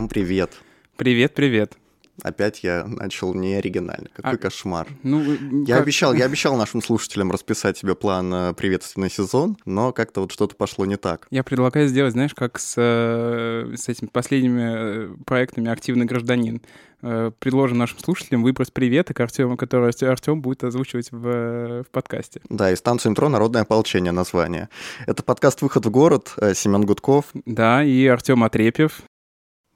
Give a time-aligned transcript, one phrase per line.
[0.00, 0.54] Всем привет.
[0.96, 1.76] Привет, привет.
[2.22, 4.08] Опять я начал не оригинально.
[4.14, 4.88] Какой а, кошмар.
[5.02, 5.20] Ну,
[5.66, 5.82] я, как...
[5.82, 10.56] обещал, я обещал нашим слушателям расписать себе план э, приветственный сезон, но как-то вот что-то
[10.56, 11.26] пошло не так.
[11.30, 16.62] Я предлагаю сделать, знаешь, как с, э, с этими последними э, проектами «Активный гражданин».
[17.02, 22.40] Предложим нашим слушателям выброс привета к Артему, который Артем будет озвучивать в, в подкасте.
[22.48, 24.70] Да, и станцию интро «Народное ополчение» название.
[25.06, 27.26] Это подкаст «Выход в город», Семен Гудков.
[27.44, 29.02] Да, и Артем Отрепьев.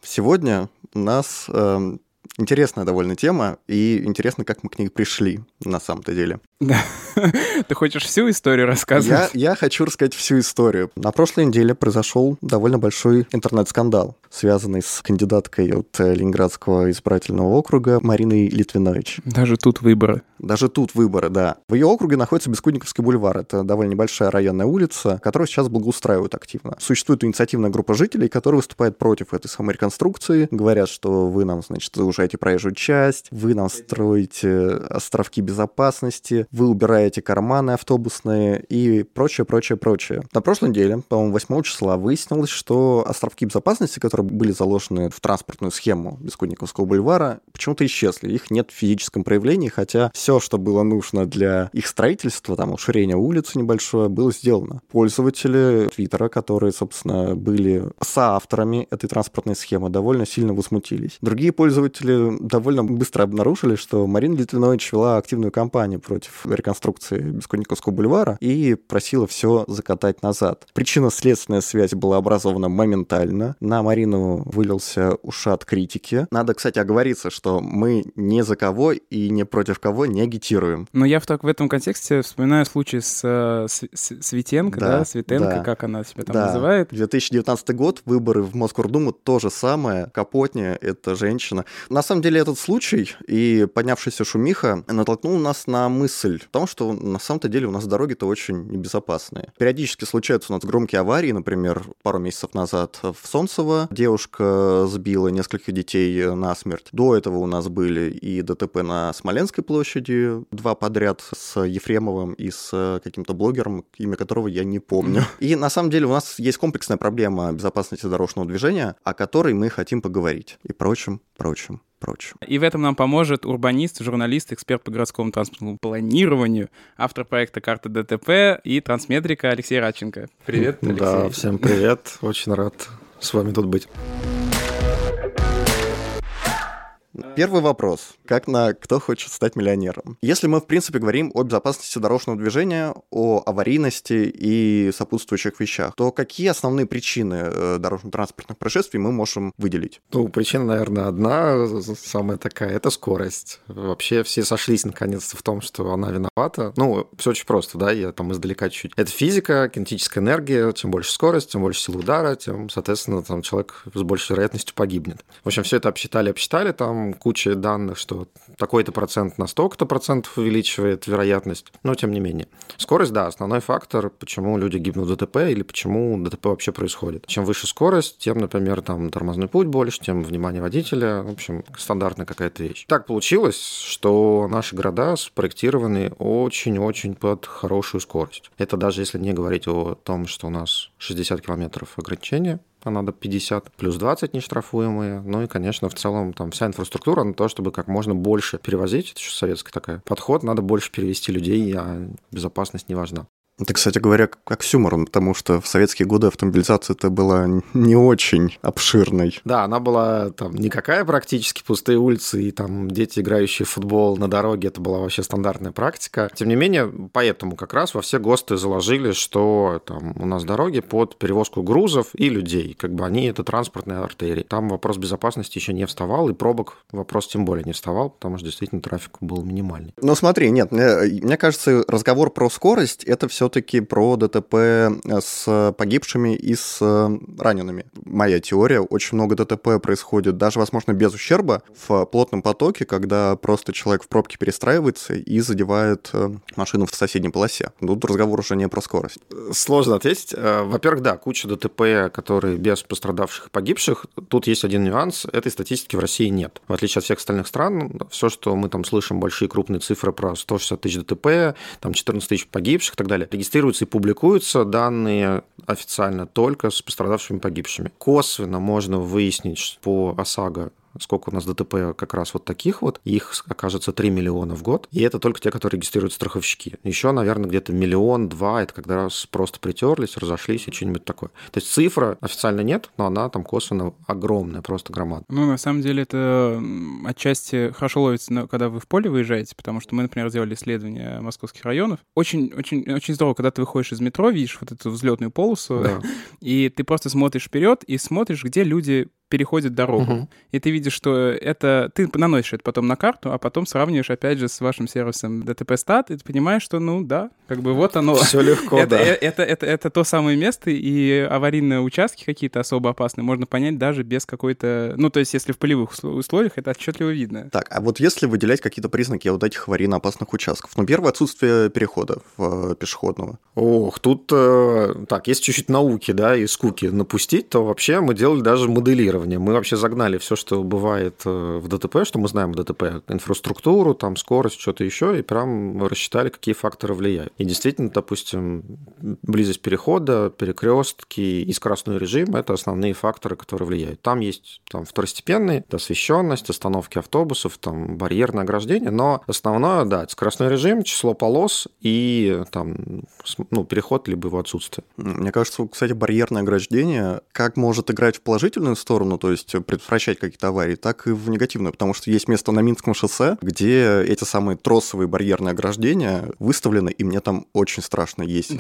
[0.07, 1.97] Сегодня нас э,
[2.39, 6.41] Интересная довольно тема, и интересно, как мы к ней пришли на самом-то деле.
[6.61, 6.79] Да.
[7.69, 9.31] Ты хочешь всю историю рассказывать?
[9.35, 10.91] Я, я хочу рассказать всю историю.
[10.97, 18.01] На прошлой неделе произошел довольно большой интернет-скандал, связанный с кандидаткой от э, Ленинградского избирательного округа
[18.03, 19.21] Мариной Литвинович.
[19.25, 20.23] Даже тут выборы.
[20.39, 21.57] Даже тут выборы, да.
[21.69, 23.39] В ее округе находится Бескудниковский бульвар.
[23.39, 26.77] Это довольно небольшая районная улица, которую сейчас благоустраивают активно.
[26.81, 30.49] Существует инициативная группа жителей, которые выступают против этой самой реконструкции.
[30.51, 37.23] Говорят, что вы нам, значит, заужаете проезжую часть, вы нам строите островки безопасности, вы убираете
[37.23, 40.23] карманы автобусные и прочее, прочее, прочее.
[40.33, 45.73] На прошлой неделе, по-моему, 8 числа выяснилось, что островки безопасности, которые были заложены в транспортную
[45.73, 48.31] схему Бескудниковского бульвара, почему-то исчезли.
[48.31, 53.17] Их нет в физическом проявлении, хотя все, что было нужно для их строительства, там, уширение
[53.17, 54.83] улицы небольшое, было сделано.
[54.91, 61.19] Пользователи Твиттера, которые, собственно, были соавторами этой транспортной схемы, довольно сильно возмутились.
[61.21, 68.37] Другие пользователи довольно быстро обнаружили, что Марина Литвинович вела активную кампанию против реконструкции Бескудниковского бульвара
[68.41, 70.67] и просила все закатать назад.
[70.73, 73.57] Причинно-следственная связь была образована моментально.
[73.61, 76.27] На Марину вылился ушат критики.
[76.31, 80.89] Надо, кстати, оговориться, что мы ни за кого и не против кого не агитируем.
[80.93, 84.99] Но я в, так, в этом контексте вспоминаю случай с, э, с, с Светенко, да,
[84.99, 85.63] да Светенко, да.
[85.63, 86.47] как она себя там да.
[86.47, 86.89] называет.
[86.91, 90.11] 2019 год, выборы в Москву-Думу, то же самое.
[90.13, 91.65] Капотня— это женщина.
[91.95, 96.93] На самом деле этот случай и поднявшаяся шумиха натолкнул нас на мысль о том, что
[96.93, 99.53] на самом-то деле у нас дороги-то очень небезопасные.
[99.59, 105.73] Периодически случаются у нас громкие аварии, например, пару месяцев назад в Солнцево девушка сбила нескольких
[105.73, 106.89] детей насмерть.
[106.91, 112.51] До этого у нас были и ДТП на Смоленской площади, два подряд с Ефремовым и
[112.51, 115.23] с каким-то блогером, имя которого я не помню.
[115.39, 119.71] И на самом деле у нас есть комплексная проблема безопасности дорожного движения, о которой мы
[119.71, 120.59] хотим поговорить.
[120.65, 122.37] И прочим, прочим прочим.
[122.47, 127.89] И в этом нам поможет урбанист, журналист, эксперт по городскому транспортному планированию, автор проекта «Карта
[127.89, 130.29] ДТП» и трансметрика Алексей Радченко.
[130.45, 130.99] Привет, Алексей.
[130.99, 132.19] Да, всем привет.
[132.21, 132.89] Очень рад
[133.21, 133.89] с вами тут быть.
[137.37, 138.15] Первый вопрос.
[138.27, 142.95] Как на «Кто хочет стать миллионером?» Если мы, в принципе, говорим о безопасности дорожного движения,
[143.11, 150.01] о аварийности и сопутствующих вещах, то какие основные причины э, дорожно-транспортных происшествий мы можем выделить?
[150.13, 153.61] Ну, причина, наверное, одна, самая такая, это скорость.
[153.69, 156.73] Вообще все сошлись наконец-то в том, что она виновата.
[156.77, 158.93] Ну, все очень просто, да, я там издалека чуть-чуть.
[158.97, 160.73] Это физика, кинетическая энергия.
[160.73, 165.25] Чем больше скорость, тем больше сила удара, тем, соответственно, там человек с большей вероятностью погибнет.
[165.45, 168.27] В общем, все это обсчитали, обсчитали, там куча данных, что
[168.57, 172.49] такой-то процент на столько-то процентов увеличивает вероятность, но тем не менее.
[172.77, 177.27] Скорость, да, основной фактор, почему люди гибнут в ДТП или почему ДТП вообще происходит.
[177.27, 182.27] Чем выше скорость, тем, например, там тормозной путь больше, тем внимание водителя, в общем, стандартная
[182.27, 182.87] какая-то вещь.
[182.87, 188.51] Так получилось, что наши города спроектированы очень-очень под хорошую скорость.
[188.59, 193.13] Это даже если не говорить о том, что у нас 60 километров ограничения, а надо
[193.13, 195.21] 50, плюс 20 нештрафуемые.
[195.21, 199.13] Ну и, конечно, в целом там вся инфраструктура на то, чтобы как можно больше перевозить,
[199.13, 203.27] это еще советская такая подход, надо больше перевести людей, а безопасность не важна.
[203.61, 208.57] Это, кстати говоря, как с юмором, потому что в советские годы автомобилизация-то была не очень
[208.63, 209.41] обширной.
[209.45, 214.29] Да, она была там никакая практически, пустые улицы и там дети, играющие в футбол на
[214.29, 216.29] дороге, это была вообще стандартная практика.
[216.35, 220.81] Тем не менее, поэтому как раз во все ГОСТы заложили, что там у нас дороги
[220.81, 224.43] под перевозку грузов и людей, как бы они это транспортные артерии.
[224.43, 228.47] Там вопрос безопасности еще не вставал, и пробок вопрос тем более не вставал, потому что
[228.47, 229.95] действительно трафик был минимальный.
[230.01, 234.55] Ну смотри, нет, мне, мне кажется, разговор про скорость— это все все-таки про ДТП
[235.21, 236.81] с погибшими и с
[237.39, 237.85] ранеными.
[238.07, 243.75] Моя теория, очень много ДТП происходит даже, возможно, без ущерба в плотном потоке, когда просто
[243.75, 247.73] человек в пробке перестраивается и задевает э, машину в соседней полосе.
[247.81, 249.19] Тут разговор уже не про скорость.
[249.53, 250.35] Сложно ответить.
[250.35, 254.07] Э, во-первых, да, куча ДТП, которые без пострадавших и погибших.
[254.29, 255.27] Тут есть один нюанс.
[255.31, 256.63] Этой статистики в России нет.
[256.67, 260.35] В отличие от всех остальных стран, все, что мы там слышим, большие крупные цифры про
[260.35, 266.27] 160 тысяч ДТП, там 14 тысяч погибших и так далее, регистрируются и публикуются данные официально
[266.27, 267.93] только с пострадавшими погибшими.
[267.99, 273.33] Косвенно можно выяснить по ОСАГО сколько у нас ДТП как раз вот таких вот, их
[273.49, 276.79] окажется 3 миллиона в год, и это только те, которые регистрируют страховщики.
[276.85, 281.31] Еще, наверное, где-то миллион-два, это когда раз просто притерлись, разошлись и что-нибудь такое.
[281.51, 285.27] То есть цифра официально нет, но она там косвенно огромная, просто громадная.
[285.29, 286.63] Ну, на самом деле, это
[287.05, 291.65] отчасти хорошо ловится, когда вы в поле выезжаете, потому что мы, например, делали исследование московских
[291.65, 292.01] районов.
[292.15, 296.01] Очень, очень, очень здорово, когда ты выходишь из метро, видишь вот эту взлетную полосу, да.
[296.41, 300.13] и ты просто смотришь вперед и смотришь, где люди переходит дорогу.
[300.13, 300.29] Угу.
[300.53, 301.91] И ты видишь, что это...
[301.93, 305.75] Ты наносишь это потом на карту, а потом сравниваешь, опять же, с вашим сервисом DTP
[305.75, 308.15] Stat, и ты понимаешь, что, ну, да, как бы вот оно.
[308.15, 309.01] Все легко, это, да.
[309.01, 313.77] Это, это, это, это то самое место, и аварийные участки какие-то особо опасные можно понять
[313.77, 314.95] даже без какой-то...
[314.97, 317.51] Ну, то есть, если в полевых условиях, это отчетливо видно.
[317.51, 321.71] Так, а вот если выделять какие-то признаки вот этих аварийно опасных участков, ну, первое, отсутствие
[321.71, 323.41] перехода в, э, пешеходного.
[323.57, 328.43] Ох, тут, э, так, если чуть-чуть науки, да, и скуки напустить, то вообще мы делали
[328.43, 329.24] даже моделирование.
[329.25, 333.95] Мы вообще загнали все, что бывает э, в ДТП, что мы знаем в ДТП, инфраструктуру,
[333.95, 337.33] там, скорость, что-то еще, и прям рассчитали, какие факторы влияют.
[337.39, 338.65] И действительно, допустим,
[339.23, 344.01] близость перехода, перекрестки и скоростной режим– это основные факторы, которые влияют.
[344.03, 350.83] Там есть там, второстепенные, освещенность, остановки автобусов, там, барьерное ограждение, но основное, да, скоростной режим,
[350.83, 353.05] число полос и там,
[353.51, 354.85] ну, переход либо его отсутствие.
[354.97, 360.49] Мне кажется, кстати, барьерное ограждение как может играть в положительную сторону, то есть предотвращать какие-то
[360.49, 364.57] аварии, так и в негативную, потому что есть место на Минском шоссе, где эти самые
[364.57, 368.53] тросовые барьерные ограждения выставлены, и мне там очень страшно есть.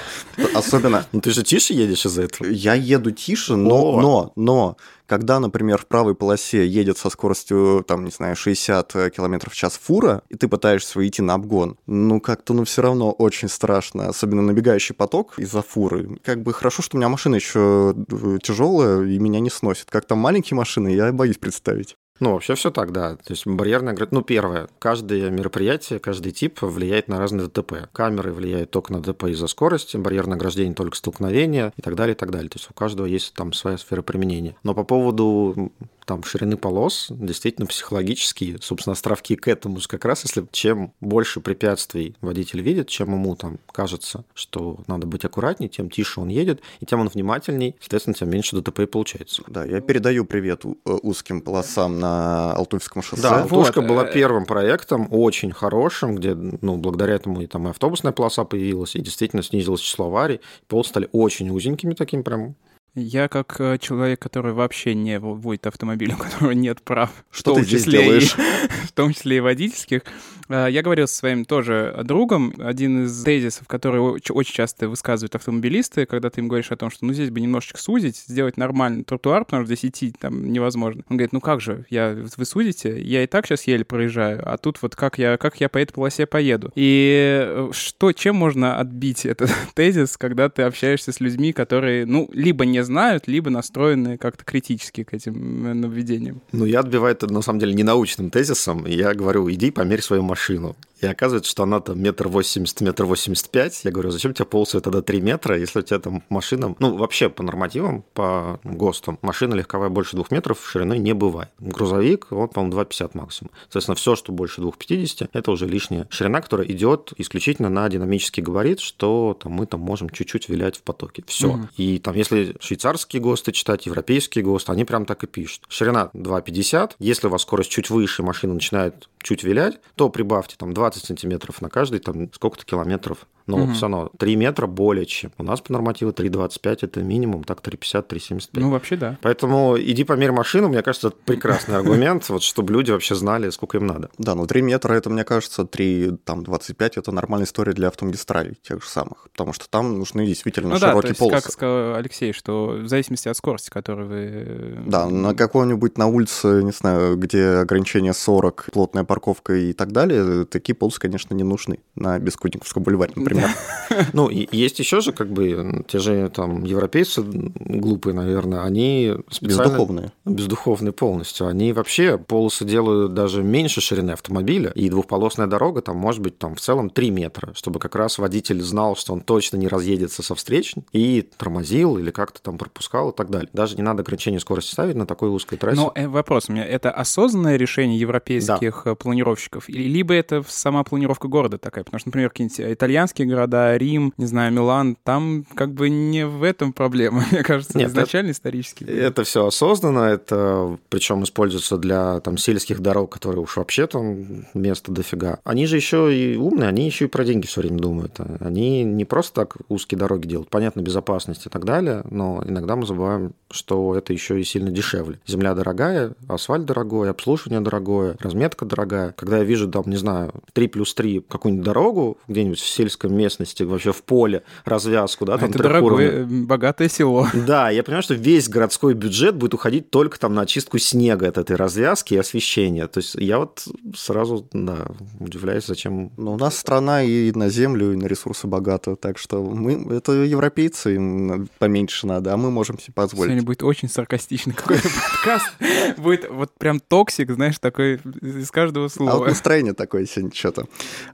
[0.54, 1.06] Особенно...
[1.12, 2.48] Ну ты же тише едешь из-за этого?
[2.48, 4.76] Я еду тише, но, но, но
[5.12, 9.78] когда, например, в правой полосе едет со скоростью, там, не знаю, 60 км в час
[9.78, 14.40] фура, и ты пытаешься идти на обгон, ну, как-то, ну, все равно очень страшно, особенно
[14.40, 16.18] набегающий поток из-за фуры.
[16.24, 19.90] Как бы хорошо, что у меня машина еще э, тяжелая, и меня не сносит.
[19.90, 21.98] Как там маленькие машины, я боюсь представить.
[22.20, 23.16] Ну, вообще все так, да.
[23.16, 24.20] То есть барьерная ограждение...
[24.20, 27.88] Ну, первое, каждое мероприятие, каждый тип влияет на разные ДТП.
[27.92, 32.18] Камеры влияют только на ДТП из-за скорости, барьерное ограждение только столкновения и так далее, и
[32.18, 32.48] так далее.
[32.48, 34.56] То есть у каждого есть там своя сфера применения.
[34.62, 35.72] Но по поводу
[36.04, 42.16] там ширины полос, действительно психологические, собственно, островки к этому как раз, если чем больше препятствий
[42.20, 46.86] водитель видит, чем ему там кажется, что надо быть аккуратнее, тем тише он едет, и
[46.86, 49.42] тем он внимательней, соответственно, тем меньше ДТП и получается.
[49.46, 53.22] Да, я передаю привет э, узким полосам на Алтуфьском шоссе.
[53.22, 53.88] Да, Алтушка вот.
[53.88, 58.44] была э, первым проектом, очень хорошим, где, ну, благодаря этому и там и автобусная полоса
[58.44, 62.56] появилась, и действительно снизилось число аварий, полосы стали очень узенькими таким прям
[62.94, 67.54] я как э, человек, который вообще не водит автомобиль, у которого нет прав, что в
[67.54, 68.36] том ты числе делаешь?
[68.36, 70.02] И, в том числе и водительских,
[70.50, 76.04] э, я говорил со своим тоже другом, один из тезисов, который очень часто высказывают автомобилисты,
[76.04, 79.46] когда ты им говоришь о том, что ну здесь бы немножечко сузить, сделать нормальный тротуар,
[79.46, 81.02] потому что здесь идти там невозможно.
[81.08, 84.58] Он говорит, ну как же, я, вы судите, я и так сейчас еле проезжаю, а
[84.58, 86.70] тут вот как я, как я по этой полосе поеду.
[86.74, 92.28] И э, что, чем можно отбить этот тезис, когда ты общаешься с людьми, которые, ну,
[92.34, 96.40] либо не знают, либо настроены как-то критически к этим э, нововведениям.
[96.52, 98.86] Ну, я отбиваю это, на самом деле, не научным тезисом.
[98.86, 100.76] Я говорю, иди померь свою машину.
[101.02, 103.84] И оказывается, что она там метр восемьдесят, метр восемьдесят пять.
[103.84, 106.76] Я говорю, зачем тебе полосы тогда три метра, если у тебя там машина...
[106.78, 111.50] Ну, вообще по нормативам, по ГОСТам, машина легковая больше двух метров шириной не бывает.
[111.58, 113.50] Грузовик, он, по-моему, 2,50 максимум.
[113.62, 118.78] Соответственно, все, что больше 2,50, это уже лишняя ширина, которая идет исключительно на динамический габарит,
[118.78, 121.24] что там, мы там можем чуть-чуть вилять в потоке.
[121.26, 121.48] Все.
[121.48, 121.68] Угу.
[121.78, 125.64] И там, если швейцарские ГОСТы читать, европейские ГОСТы, они прям так и пишут.
[125.68, 126.92] Ширина 2,50.
[127.00, 131.62] Если у вас скорость чуть выше, машина начинает чуть вилять, то прибавьте там 20 сантиметров
[131.62, 133.72] на каждый, там сколько-то километров но угу.
[133.72, 135.32] все равно 3 метра более чем.
[135.38, 138.48] У нас по нормативу 3,25 это минимум, так 3,50, 3,75.
[138.54, 139.18] Ну, вообще да.
[139.22, 143.78] Поэтому иди померь машину, мне кажется, это прекрасный аргумент, вот чтобы люди вообще знали, сколько
[143.78, 144.10] им надо.
[144.18, 148.56] Да, ну 3 метра это, мне кажется, 3, там, 25 это нормальная история для автомагистралей
[148.62, 151.42] тех же самых, потому что там нужны действительно ну, широкие да, то есть, полосы.
[151.42, 154.82] как сказал Алексей, что в зависимости от скорости, которую вы...
[154.86, 160.44] Да, на какой-нибудь на улице, не знаю, где ограничение 40, плотная парковка и так далее,
[160.44, 163.56] такие полосы, конечно, не нужны на Бескудниковском бульваре, например например.
[164.12, 169.64] Ну, есть еще же, как бы, те же там европейцы глупые, наверное, они специально...
[169.64, 170.12] Бездуховные.
[170.24, 171.46] Бездуховные полностью.
[171.46, 176.54] Они вообще полосы делают даже меньше ширины автомобиля, и двухполосная дорога там может быть там
[176.54, 180.34] в целом 3 метра, чтобы как раз водитель знал, что он точно не разъедется со
[180.34, 183.48] встреч и тормозил или как-то там пропускал и так далее.
[183.52, 185.80] Даже не надо ограничение скорости ставить на такой узкой трассе.
[185.80, 188.92] Но э, вопрос у меня, это осознанное решение европейских да.
[188.92, 191.84] Э, планировщиков, либо это сама планировка города такая?
[191.84, 196.26] Потому что, например, какие-нибудь итальянские исторические города, Рим, не знаю, Милан, там как бы не
[196.26, 198.84] в этом проблема, мне кажется, Нет, изначально это, исторический.
[198.84, 204.92] Это все осознанно, это причем используется для там сельских дорог, которые уж вообще там места
[204.92, 205.40] дофига.
[205.44, 208.18] Они же еще и умные, они еще и про деньги все время думают.
[208.40, 212.86] Они не просто так узкие дороги делают, понятно, безопасность и так далее, но иногда мы
[212.86, 215.18] забываем, что это еще и сильно дешевле.
[215.26, 219.12] Земля дорогая, асфальт дорогой, обслуживание дорогое, разметка дорогая.
[219.12, 223.62] Когда я вижу там, не знаю, 3 плюс 3 какую-нибудь дорогу где-нибудь в сельской местности,
[223.62, 227.28] вообще в поле, развязку, да, там Это дорогое, богатое село.
[227.46, 231.38] Да, я понимаю, что весь городской бюджет будет уходить только там на очистку снега от
[231.38, 232.86] этой развязки и освещения.
[232.86, 234.86] То есть я вот сразу, да,
[235.18, 236.12] удивляюсь, зачем...
[236.16, 240.12] Но у нас страна и на землю, и на ресурсы богата, так что мы, это
[240.12, 243.30] европейцы, им поменьше надо, а мы можем себе позволить.
[243.30, 245.52] Сегодня будет очень саркастичный какой-то подкаст.
[245.98, 249.12] Будет вот прям toxic, знаешь, такой из каждого слова.
[249.12, 250.66] А вот настроение такое сегодня что-то.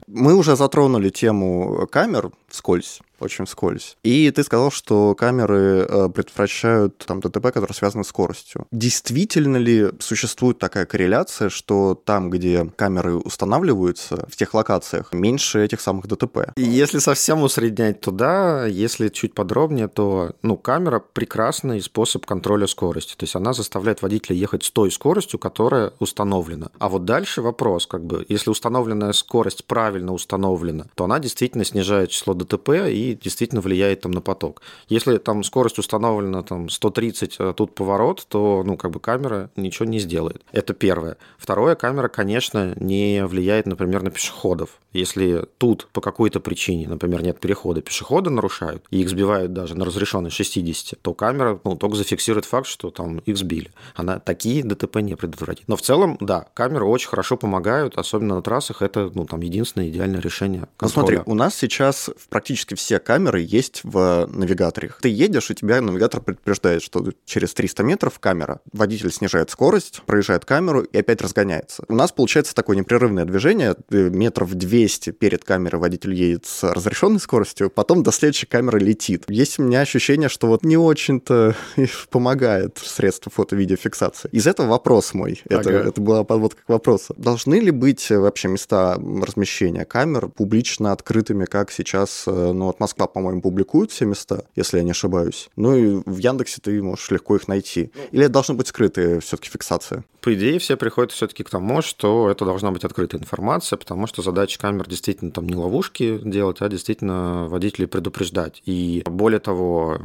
[0.07, 3.97] Мы уже затронули тему камер вскользь очень вскользь.
[4.03, 8.67] И ты сказал, что камеры э, предотвращают там ДТП, которые связаны с скоростью.
[8.71, 15.79] Действительно ли существует такая корреляция, что там, где камеры устанавливаются, в тех локациях, меньше этих
[15.79, 16.51] самых ДТП?
[16.57, 23.15] Если совсем усреднять туда, если чуть подробнее, то ну, камера прекрасный способ контроля скорости.
[23.15, 26.71] То есть она заставляет водителя ехать с той скоростью, которая установлена.
[26.79, 32.09] А вот дальше вопрос, как бы, если установленная скорость правильно установлена, то она действительно снижает
[32.09, 34.61] число ДТП и действительно влияет там на поток.
[34.87, 39.85] Если там скорость установлена там 130, а тут поворот, то ну как бы камера ничего
[39.85, 40.43] не сделает.
[40.51, 41.17] Это первое.
[41.37, 44.79] Второе, камера, конечно, не влияет, например, на пешеходов.
[44.91, 49.85] Если тут по какой-то причине, например, нет перехода, пешеходы нарушают, и их сбивают даже на
[49.85, 53.71] разрешенной 60, то камера ну, только зафиксирует факт, что там их сбили.
[53.95, 55.67] Она такие ДТП не предотвратит.
[55.67, 58.81] Но в целом, да, камеры очень хорошо помогают, особенно на трассах.
[58.81, 60.67] Это ну, там единственное идеальное решение.
[60.77, 60.79] Контроля.
[60.79, 64.91] Ну смотри, у нас сейчас практически все камеры есть в навигаторе.
[65.01, 68.61] Ты едешь, и тебя навигатор предупреждает, что через 300 метров камера.
[68.71, 71.83] Водитель снижает скорость, проезжает камеру и опять разгоняется.
[71.87, 73.75] У нас получается такое непрерывное движение.
[73.89, 79.25] Метров 200 перед камерой водитель едет с разрешенной скоростью, потом до следующей камеры летит.
[79.27, 81.55] Есть у меня ощущение, что вот не очень-то
[82.09, 84.29] помогает средства фото-видеофиксации.
[84.31, 85.41] Из этого вопрос мой.
[85.49, 85.89] Это, ага.
[85.89, 87.13] это была подводка к вопросу.
[87.17, 93.05] Должны ли быть вообще места размещения камер публично открытыми, как сейчас, э, ну вот Москва,
[93.05, 95.49] по-моему, публикует все места, если я не ошибаюсь.
[95.55, 97.91] Ну и в Яндексе ты можешь легко их найти.
[97.93, 98.01] Ну.
[98.11, 100.03] Или это должна быть скрытая все-таки фиксация?
[100.21, 104.21] По идее, все приходят все-таки к тому, что это должна быть открытая информация, потому что
[104.21, 108.61] задача камер действительно там не ловушки делать, а действительно водителей предупреждать.
[108.65, 109.99] И более того,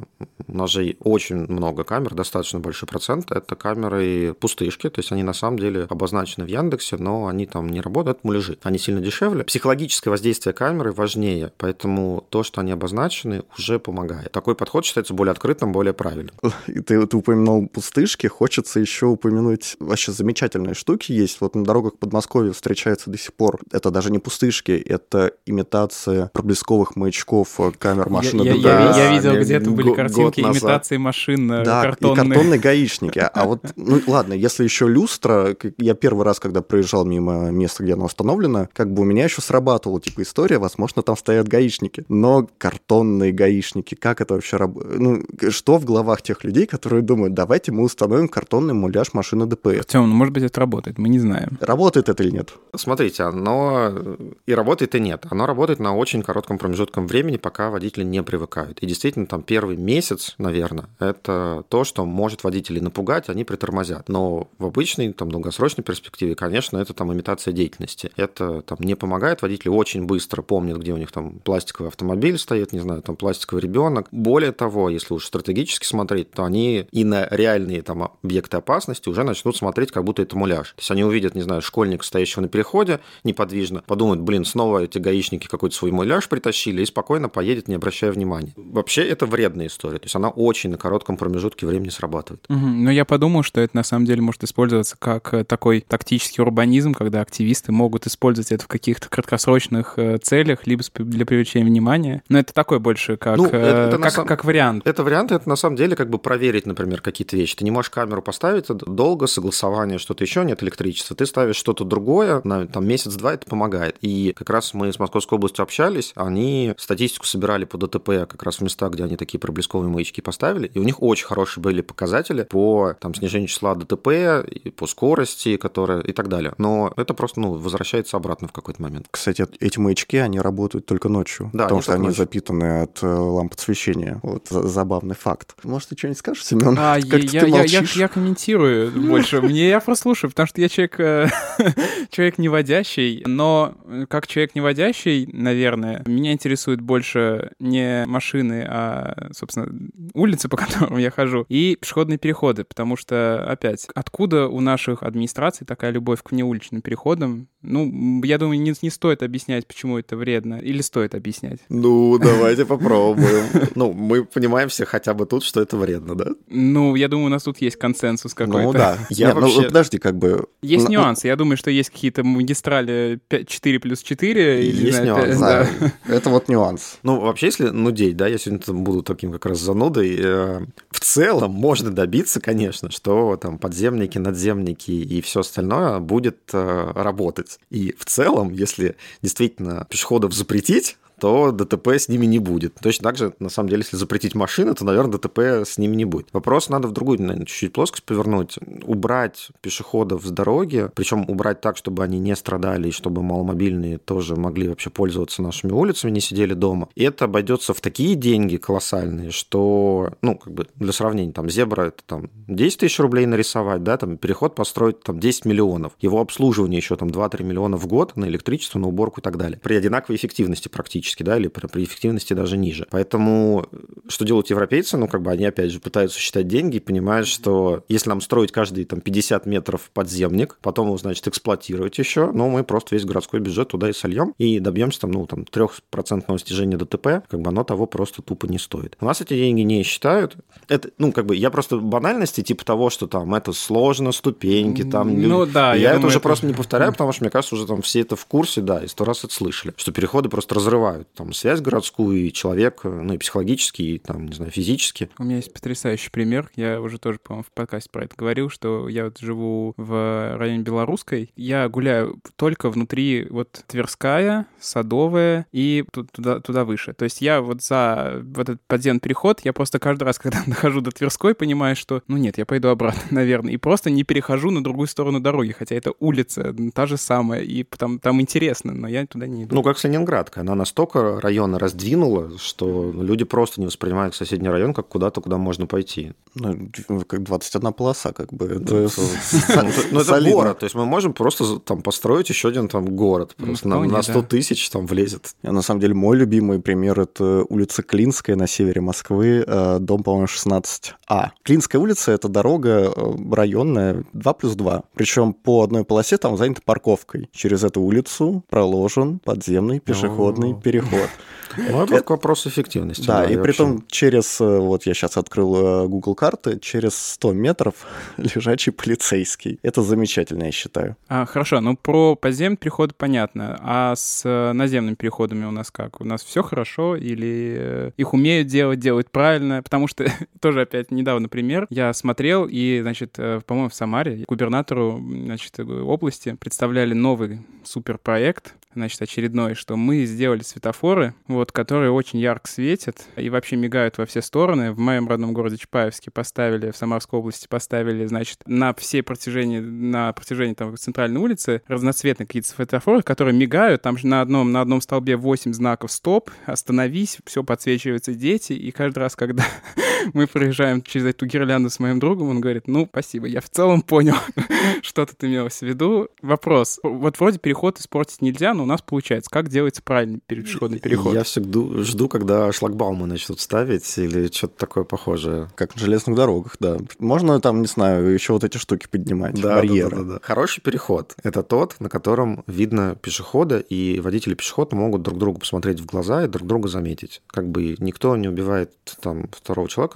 [0.46, 5.22] у нас же очень много камер, достаточно большой процент, это камеры пустышки, то есть они
[5.22, 8.58] на самом деле обозначены в Яндексе, но они там не работают, муляжи.
[8.62, 9.42] Они сильно дешевле.
[9.44, 14.30] Психологическое воздействие камеры важнее, поэтому то, что они обозначены, уже помогает.
[14.32, 16.34] Такой подход считается более открытым, более правильным.
[16.66, 21.40] И ты, ты упомянул пустышки, хочется еще упомянуть вообще замечательные штуки есть.
[21.40, 23.60] Вот на дорогах Подмосковья встречаются до сих пор.
[23.72, 28.42] Это даже не пустышки, это имитация проблесковых маячков камер машин.
[28.42, 32.26] Я, я, я, видел, где-то были картинки имитации машин э, да, картонные.
[32.26, 33.18] и картонные гаишники.
[33.18, 37.94] А вот, ну ладно, если еще люстра, я первый раз, когда проезжал мимо места, где
[37.94, 42.04] она установлена, как бы у меня еще срабатывала типа история, возможно, там стоят гаишники.
[42.08, 44.98] Но картонные гаишники, как это вообще работает?
[44.98, 49.80] Ну, что в головах тех людей, которые думают, давайте мы установим картонный муляж машины ДПС?
[49.80, 51.58] Артем, ну, может быть, это работает, мы не знаем.
[51.60, 52.54] Работает это или нет?
[52.74, 54.16] Смотрите, оно
[54.46, 55.26] и работает, и нет.
[55.28, 58.78] Оно работает на очень коротком промежутке времени, пока водители не привыкают.
[58.78, 64.08] И действительно, там первый месяц, наверное, это то, что может водителей напугать, они притормозят.
[64.08, 68.10] Но в обычной, там, долгосрочной перспективе, конечно, это там имитация деятельности.
[68.16, 72.72] Это там не помогает, водители очень быстро помнят, где у них там пластиковый автомобиль стоит,
[72.72, 74.08] не знаю, там пластиковый ребенок.
[74.12, 79.24] Более того, если уж стратегически смотреть, то они и на реальные там объекты опасности уже
[79.24, 80.68] начнут смотреть, как будто это муляж.
[80.70, 84.98] То есть они увидят, не знаю, школьника, стоящего на переходе неподвижно, подумают, блин, снова эти
[84.98, 88.52] гаишники какой-то свой муляж притащили, и спокойно поедет, не обращая внимания.
[88.56, 89.98] Вообще это вредная история.
[89.98, 92.44] То есть она очень на коротком промежутке времени срабатывает.
[92.48, 92.58] Угу.
[92.58, 96.94] Но я подумал, что это на самом деле может использоваться как э, такой тактический урбанизм,
[96.94, 102.22] когда активисты могут использовать это в каких-то краткосрочных э, целях, либо для привлечения внимания.
[102.34, 104.26] Но это такой больше как, ну, это, э, это как, сам...
[104.26, 104.84] как вариант.
[104.84, 107.54] Это вариант, это на самом деле как бы проверить, например, какие-то вещи.
[107.54, 111.14] Ты не можешь камеру поставить долго, согласование, что-то еще, нет электричества.
[111.14, 113.98] Ты ставишь что-то другое, на там месяц-два это помогает.
[114.00, 118.56] И как раз мы с Московской областью общались, они статистику собирали по ДТП как раз
[118.56, 122.42] в местах, где они такие проблесковые маячки поставили, и у них очень хорошие были показатели
[122.42, 124.08] по там, снижению числа ДТП,
[124.44, 126.54] и по скорости, которая и так далее.
[126.58, 129.06] Но это просто ну, возвращается обратно в какой-то момент.
[129.08, 132.23] Кстати, эти маячки, они работают только ночью, да, потому что они ночью.
[132.24, 134.18] Запитаны от э, ламп подсвещения.
[134.22, 135.54] Вот забавный факт.
[135.62, 136.74] Может, ты что-нибудь скажешь, Семен?
[136.78, 137.96] А, я, я, я, молчишь?
[137.96, 139.42] я комментирую больше.
[139.42, 141.28] Мне я прослушаю, потому что я человек, э,
[142.10, 143.22] человек неводящий.
[143.26, 149.68] Но э, как человек неводящий, наверное, меня интересует больше не машины, а, собственно,
[150.14, 152.64] улицы, по которым я хожу, и пешеходные переходы.
[152.64, 157.48] Потому что, опять, откуда у наших администраций такая любовь к внеуличным переходам?
[157.64, 160.54] Ну, я думаю, не, не стоит объяснять, почему это вредно.
[160.54, 161.60] Или стоит объяснять?
[161.68, 163.44] Ну, давайте попробуем.
[163.74, 166.26] Ну, мы понимаем все хотя бы тут, что это вредно, да?
[166.48, 168.62] Ну, я думаю, у нас тут есть консенсус какой-то.
[168.62, 168.98] Ну да.
[169.10, 170.46] Я Нет, ну, вообще- подожди, как бы...
[170.62, 171.26] Есть Ну, нюансы.
[171.26, 174.64] Я думаю, что есть какие-то магистрали 5 4 плюс 4.
[174.64, 176.98] Или, не Есть знаю, нюансы, пять- Да, это вот нюанс.
[177.02, 181.52] Ну, вообще, если нудеть, да, я сегодня буду таким как раз занудой, э, в целом
[181.52, 187.53] можно добиться, конечно, что там подземники, надземники и все остальное будет э, работать.
[187.70, 192.74] И в целом, если действительно пешеходов запретить, то ДТП с ними не будет.
[192.80, 196.04] Точно так же, на самом деле, если запретить машины, то, наверное, ДТП с ними не
[196.04, 196.28] будет.
[196.32, 198.58] Вопрос надо в другую, наверное, чуть-чуть плоскость повернуть.
[198.84, 204.36] Убрать пешеходов с дороги, причем убрать так, чтобы они не страдали, и чтобы маломобильные тоже
[204.36, 206.88] могли вообще пользоваться нашими улицами, не сидели дома.
[206.94, 211.84] И это обойдется в такие деньги колоссальные, что, ну, как бы для сравнения, там, зебра
[211.84, 215.92] это там 10 тысяч рублей нарисовать, да, там, переход построить там 10 миллионов.
[216.00, 219.60] Его обслуживание еще там 2-3 миллиона в год на электричество, на уборку и так далее.
[219.62, 222.86] При одинаковой эффективности практически, да, или при, эффективности даже ниже.
[222.90, 223.66] Поэтому
[224.08, 224.96] что делают европейцы?
[224.96, 228.52] Ну, как бы они, опять же, пытаются считать деньги и понимают, что если нам строить
[228.52, 233.40] каждые там 50 метров подземник, потом его, значит, эксплуатировать еще, ну, мы просто весь городской
[233.40, 237.64] бюджет туда и сольем и добьемся там, ну, там, 3% снижения ДТП, как бы оно
[237.64, 238.96] того просто тупо не стоит.
[239.00, 240.36] У нас эти деньги не считают.
[240.68, 245.20] Это, ну, как бы, я просто банальности, типа того, что там это сложно, ступеньки, там...
[245.20, 247.66] Ну да, я, я это уже это- просто не повторяю, потому что, мне кажется, уже
[247.66, 250.93] там все это в курсе, да, и сто раз это слышали, что переходы просто разрывают
[251.14, 255.10] там связь городскую, и человек, ну, и психологически, и там, не знаю, физически.
[255.18, 256.50] У меня есть потрясающий пример.
[256.56, 260.62] Я уже тоже, по-моему, в подкасте про это говорил, что я вот живу в районе
[260.62, 261.30] Белорусской.
[261.36, 266.92] Я гуляю только внутри вот Тверская, Садовая и ту- туда, туда выше.
[266.92, 270.80] То есть я вот за вот этот подземный переход, я просто каждый раз, когда дохожу
[270.80, 273.52] до Тверской, понимаю, что, ну нет, я пойду обратно, наверное.
[273.52, 277.64] И просто не перехожу на другую сторону дороги, хотя это улица, та же самая, и
[277.64, 279.54] там, там интересно, но я туда не иду.
[279.54, 280.42] Ну, как с Ленинградкой.
[280.42, 280.54] Она
[280.84, 286.12] настолько районы раздвинула, что люди просто не воспринимают соседний район как куда-то, куда можно пойти.
[286.34, 286.70] Ну,
[287.06, 288.46] как 21 полоса, как бы.
[288.46, 288.88] Это Ну,
[289.90, 290.58] Ну, это город.
[290.58, 293.34] То есть мы можем просто там построить еще один там город.
[293.38, 294.22] Ну, Просто на- вполне, на 100 да.
[294.22, 295.34] тысяч там влезет.
[295.42, 300.26] На самом деле, мой любимый пример— это улица Клинская на севере Москвы, э, дом, по-моему,
[300.26, 301.30] 16А.
[301.42, 304.82] Клинская улица— это дорога э, районная 2 плюс 2.
[304.94, 307.28] Причем по одной полосе там занята парковкой.
[307.32, 310.54] Через эту улицу проложен подземный пешеходный О.
[310.74, 311.10] переход.
[311.56, 313.06] Ну, это к вопросу эффективности.
[313.06, 317.32] Да, и при том через, э, вот я сейчас открыл э, Google карты, через 100
[317.32, 317.74] метров
[318.16, 319.58] лежачий полицейский.
[319.62, 320.96] Это замечательно, я считаю.
[321.08, 323.58] А, хорошо, ну про подземный переход понятно.
[323.62, 326.00] А с э, наземными переходами у нас как?
[326.00, 329.62] У нас все хорошо или их умеют делать, делают правильно?
[329.62, 330.06] Потому что
[330.40, 331.66] тоже опять недавно пример.
[331.70, 333.12] Я смотрел, и, значит,
[333.46, 341.14] по-моему, в Самаре губернатору, значит, области представляли новый суперпроект, значит, очередной, что мы сделали светофоры,
[341.26, 344.72] вот, которые очень ярко светят и вообще мигают во все стороны.
[344.72, 350.12] В моем родном городе Чапаевске поставили, в Самарской области поставили, значит, на все протяжении, на
[350.12, 354.80] протяжении там центральной улицы разноцветные какие-то светофоры, которые мигают, там же на одном, на одном
[354.80, 359.44] столбе 8 знаков «Стоп», «Остановись», все подсвечиваются дети, и каждый раз, когда
[360.12, 363.82] мы проезжаем через эту гирлянду с моим другом, он говорит, ну, спасибо, я в целом
[363.82, 364.14] понял,
[364.82, 366.08] что тут имелось в виду.
[366.22, 366.80] Вопрос.
[366.82, 369.30] Вот вроде переход испортить нельзя, но у нас получается.
[369.30, 371.14] Как делается правильный пешеходный переход?
[371.14, 375.48] Я всегда жду, когда шлагбаумы начнут ставить или что-то такое похожее.
[375.54, 376.78] Как на железных дорогах, да.
[376.98, 379.96] Можно там, не знаю, еще вот эти штуки поднимать, Да, барьеры.
[379.96, 380.18] да, да, да.
[380.22, 385.80] Хороший переход– это тот, на котором видно пешехода, и водители пешехода могут друг другу посмотреть
[385.80, 387.22] в глаза и друг друга заметить.
[387.26, 389.93] Как бы никто не убивает там второго человека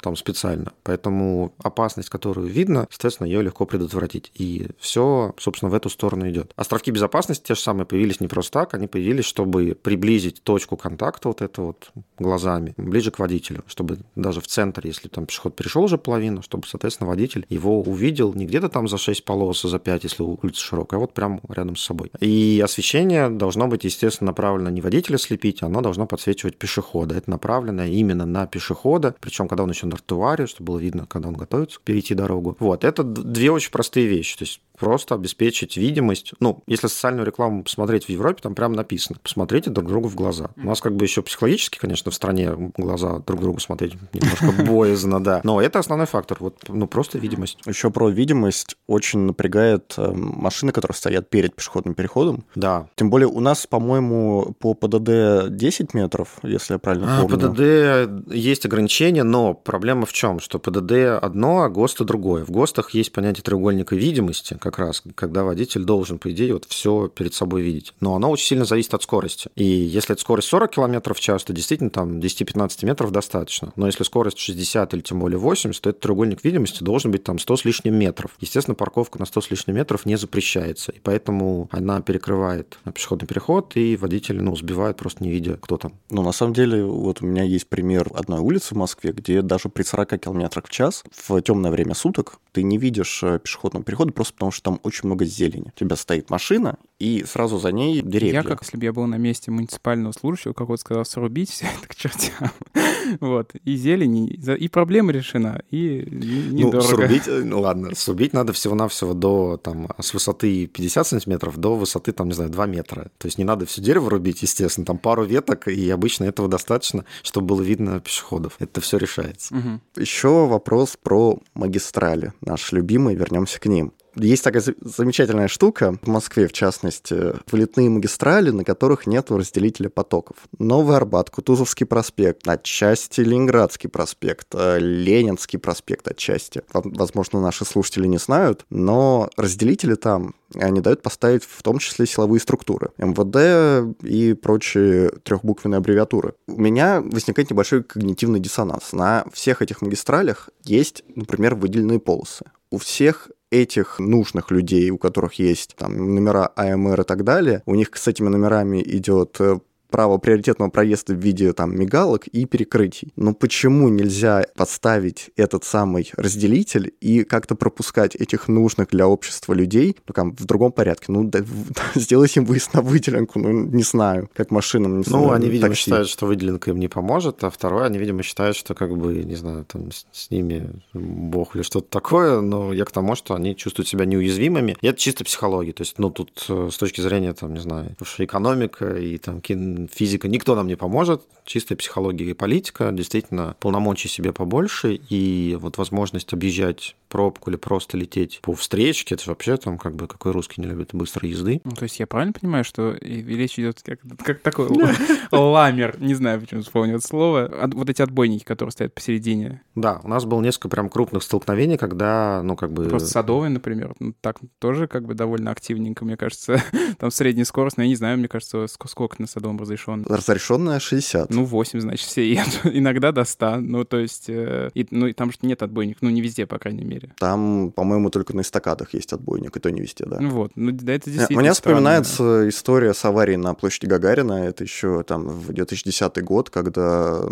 [0.00, 0.72] там специально.
[0.82, 4.30] Поэтому опасность, которую видно, соответственно, ее легко предотвратить.
[4.34, 6.52] И все, собственно, в эту сторону идет.
[6.56, 11.28] Островки безопасности те же самые появились не просто так, они появились, чтобы приблизить точку контакта
[11.28, 15.84] вот это вот глазами ближе к водителю, чтобы даже в центре, если там пешеход перешел
[15.84, 19.78] уже половину, чтобы, соответственно, водитель его увидел не где-то там за 6 полос, а за
[19.78, 22.10] 5, если улица широкая, а вот прямо рядом с собой.
[22.20, 27.14] И освещение должно быть, естественно, направлено не водителя слепить, оно должно подсвечивать пешехода.
[27.14, 31.28] Это направлено именно на пешехода, причем когда он еще на тротуаре, чтобы было видно, когда
[31.28, 32.56] он готовится перейти дорогу.
[32.58, 34.36] Вот, это две очень простые вещи.
[34.36, 36.32] То есть просто обеспечить видимость.
[36.40, 40.50] Ну, если социальную рекламу посмотреть в Европе, там прямо написано, посмотрите друг другу в глаза.
[40.56, 45.22] У нас как бы еще психологически, конечно, в стране глаза друг другу смотреть немножко боязно,
[45.22, 45.42] да.
[45.44, 47.58] Но это основной фактор, вот, ну, просто видимость.
[47.66, 52.44] Еще про видимость очень напрягает э, машины, которые стоят перед пешеходным переходом.
[52.54, 52.88] Да.
[52.96, 57.50] Тем более у нас, по-моему, по ПДД 10 метров, если я правильно а, помню.
[57.50, 60.40] ПДД есть ограничения, но проблема в чем?
[60.40, 62.46] Что ПДД одно, а ГОСТы другое.
[62.46, 67.08] В ГОСТах есть понятие треугольника видимости, как раз, когда водитель должен, по идее, вот все
[67.08, 67.92] перед собой видеть.
[68.00, 69.50] Но оно очень сильно зависит от скорости.
[69.56, 73.72] И если это скорость 40 км в час, то действительно там 10-15 метров достаточно.
[73.76, 77.38] Но если скорость 60 или тем более 80, то этот треугольник видимости должен быть там
[77.38, 78.32] 100 с лишним метров.
[78.40, 80.92] Естественно, парковка на 100 с лишним метров не запрещается.
[80.92, 85.92] И поэтому она перекрывает пешеходный переход, и водитель, ну, сбивает просто не видя, кто там.
[86.10, 89.68] Ну, на самом деле, вот у меня есть пример одной улицы в Москве, где даже
[89.68, 94.12] при 40 км в час в темное время суток ты не видишь э, пешеходного перехода
[94.12, 95.72] просто потому, что там очень много зелени.
[95.74, 98.34] У тебя стоит машина, и сразу за ней деревья.
[98.34, 101.66] Я, как если бы я был на месте муниципального служащего, как вот сказал, срубить все
[101.66, 102.50] это к чертям.
[103.20, 103.52] вот.
[103.64, 106.76] И зелень, и проблема решена, и недорого.
[106.76, 112.12] Ну, срубить, ну ладно, срубить надо всего-навсего до, там, с высоты 50 сантиметров до высоты,
[112.12, 113.10] там, не знаю, 2 метра.
[113.18, 117.04] То есть не надо все дерево рубить, естественно, там пару веток, и обычно этого достаточно,
[117.22, 118.56] чтобы было видно пешеходов.
[118.58, 119.54] Это все решается.
[119.54, 120.00] Угу.
[120.02, 122.32] Еще вопрос про магистрали.
[122.42, 123.92] Наш любимый, вернемся к ним.
[124.14, 130.36] Есть такая замечательная штука в Москве, в частности, вылетные магистрали, на которых нет разделителя потоков.
[130.58, 136.62] Новый Арбат, Кутузовский проспект, отчасти Ленинградский проспект, э, Ленинский проспект отчасти.
[136.72, 142.40] Возможно, наши слушатели не знают, но разделители там они дают поставить в том числе силовые
[142.40, 146.34] структуры, МВД и прочие трехбуквенные аббревиатуры.
[146.48, 148.92] У меня возникает небольшой когнитивный диссонанс.
[148.92, 152.46] На всех этих магистралях есть, например, выделенные полосы.
[152.70, 157.74] У всех этих нужных людей, у которых есть там номера АМР и так далее, у
[157.74, 159.58] них с этими номерами идет э,
[159.90, 163.12] право приоритетного проезда в виде там мигалок и перекрытий.
[163.16, 169.96] Но почему нельзя подставить этот самый разделитель и как-то пропускать этих нужных для общества людей
[170.06, 171.06] ну, там, в другом порядке?
[171.08, 171.40] Ну, да,
[171.94, 175.68] сделайте им выезд на выделенку, ну, не знаю, как машинам, не Ну, знаю, они, видимо,
[175.70, 175.82] такси.
[175.84, 179.34] считают, что выделенка им не поможет, а второе, они, видимо, считают, что, как бы, не
[179.36, 183.56] знаю, там, с, с ними бог или что-то такое, но я к тому, что они
[183.56, 184.76] чувствуют себя неуязвимыми.
[184.80, 185.72] И это чисто психология.
[185.72, 189.79] То есть, ну, тут э, с точки зрения, там, не знаю, экономика и там кин
[189.88, 191.22] физика, никто нам не поможет.
[191.44, 197.98] Чистая психология и политика, действительно, полномочий себе побольше, и вот возможность объезжать пробку или просто
[197.98, 201.60] лететь по встречке, это же вообще там как бы какой русский не любит быстрой езды.
[201.64, 204.68] Ну, то есть я правильно понимаю, что речь идет как, как такой
[205.32, 209.62] ламер, не знаю, почему вспомнил это слово, вот эти отбойники, которые стоят посередине.
[209.74, 212.88] Да, у нас было несколько прям крупных столкновений, когда, ну, как бы...
[212.88, 216.62] Просто садовые, например, ну, так тоже как бы довольно активненько, мне кажется,
[216.98, 220.04] там средняя скорость, но я не знаю, мне кажется, сколько на садовом разрешен.
[220.08, 221.30] Разрешенная 60.
[221.30, 222.60] Ну, 8, значит, все едут.
[222.64, 226.10] Иногда до 100, ну, то есть, э, и, ну, и там же нет отбойников, ну,
[226.10, 227.12] не везде, по крайней мере.
[227.18, 230.18] Там, по-моему, только на эстакадах есть отбойник, и то не везде, да.
[230.20, 231.76] Ну вот, ну да, это действительно Мне странно.
[231.76, 237.22] вспоминается история с аварией на площади Гагарина, это еще там в 2010 год, когда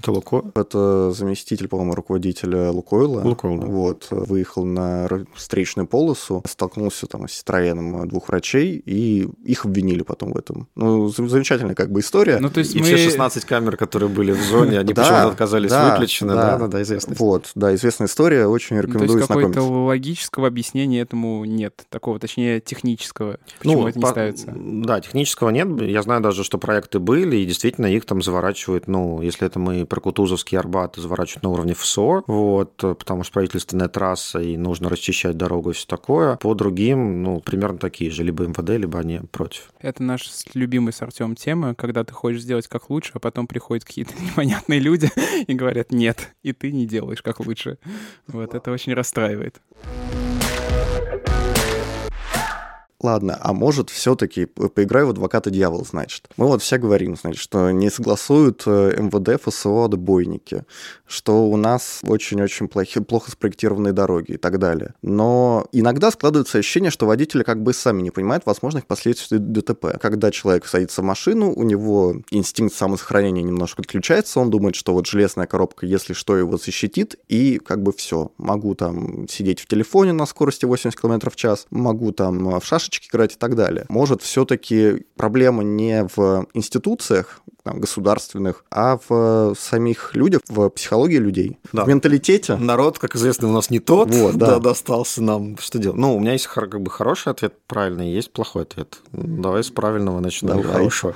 [0.00, 0.44] это Луко?
[0.54, 3.20] Это заместитель, по-моему, руководителя Лукойла.
[3.20, 3.66] Лукойл, да.
[3.66, 10.32] Вот, выехал на встречную полосу, столкнулся там с троеном двух врачей, и их обвинили потом
[10.32, 10.68] в этом.
[10.74, 12.38] Ну, замечательная как бы история.
[12.40, 12.84] Ну, то есть и мы...
[12.84, 17.14] все 16 камер, которые были в зоне, они почему-то отказались выключены, да, да, да, известно.
[17.18, 22.18] Вот, да, известная история, очень рекомендую ну, то есть какого-то логического объяснения этому нет, такого,
[22.18, 23.38] точнее, технического.
[23.58, 24.08] Почему ну, это не по...
[24.08, 24.52] ставится?
[24.54, 25.68] Да, технического нет.
[25.82, 29.84] Я знаю даже, что проекты были, и действительно их там заворачивают, ну, если это мы
[29.90, 35.36] про Кутузовский Арбат заворачивают на уровне ФСО, вот, потому что правительственная трасса, и нужно расчищать
[35.36, 36.36] дорогу и все такое.
[36.36, 39.70] По другим, ну, примерно такие же, либо МВД, либо они против.
[39.80, 43.84] Это наш любимый с Артем тема, когда ты хочешь сделать как лучше, а потом приходят
[43.84, 45.10] какие-то непонятные люди
[45.46, 47.78] и говорят «нет», и ты не делаешь как лучше.
[48.28, 49.60] Вот, это очень расстраивает.
[53.00, 56.28] Ладно, а может все-таки поиграю в адвоката дьявола, значит.
[56.36, 60.64] Мы вот все говорим, значит, что не согласуют э, МВД, ФСО, отбойники,
[61.06, 64.94] что у нас очень-очень плохи, плохо спроектированные дороги и так далее.
[65.02, 69.98] Но иногда складывается ощущение, что водители как бы сами не понимают возможных последствий ДТП.
[70.00, 75.06] Когда человек садится в машину, у него инстинкт самосохранения немножко отключается, он думает, что вот
[75.06, 78.32] железная коробка, если что, его защитит, и как бы все.
[78.38, 82.89] Могу там сидеть в телефоне на скорости 80 км в час, могу там в шашечке
[82.90, 83.86] шашечки играть и так далее.
[83.88, 91.58] Может, все-таки проблема не в институциях, там, государственных, а в самих людях, в психологии людей,
[91.72, 91.84] да.
[91.84, 92.56] в менталитете.
[92.56, 94.52] Народ, как известно, у нас не тот, вот, да.
[94.52, 95.58] да, достался нам.
[95.58, 95.98] Что делать?
[95.98, 99.00] Ну, у меня есть как бы хороший ответ правильный, есть плохой ответ.
[99.12, 100.48] Давай с правильного начнем.
[100.48, 100.64] Давай.
[100.64, 101.12] Хорошо.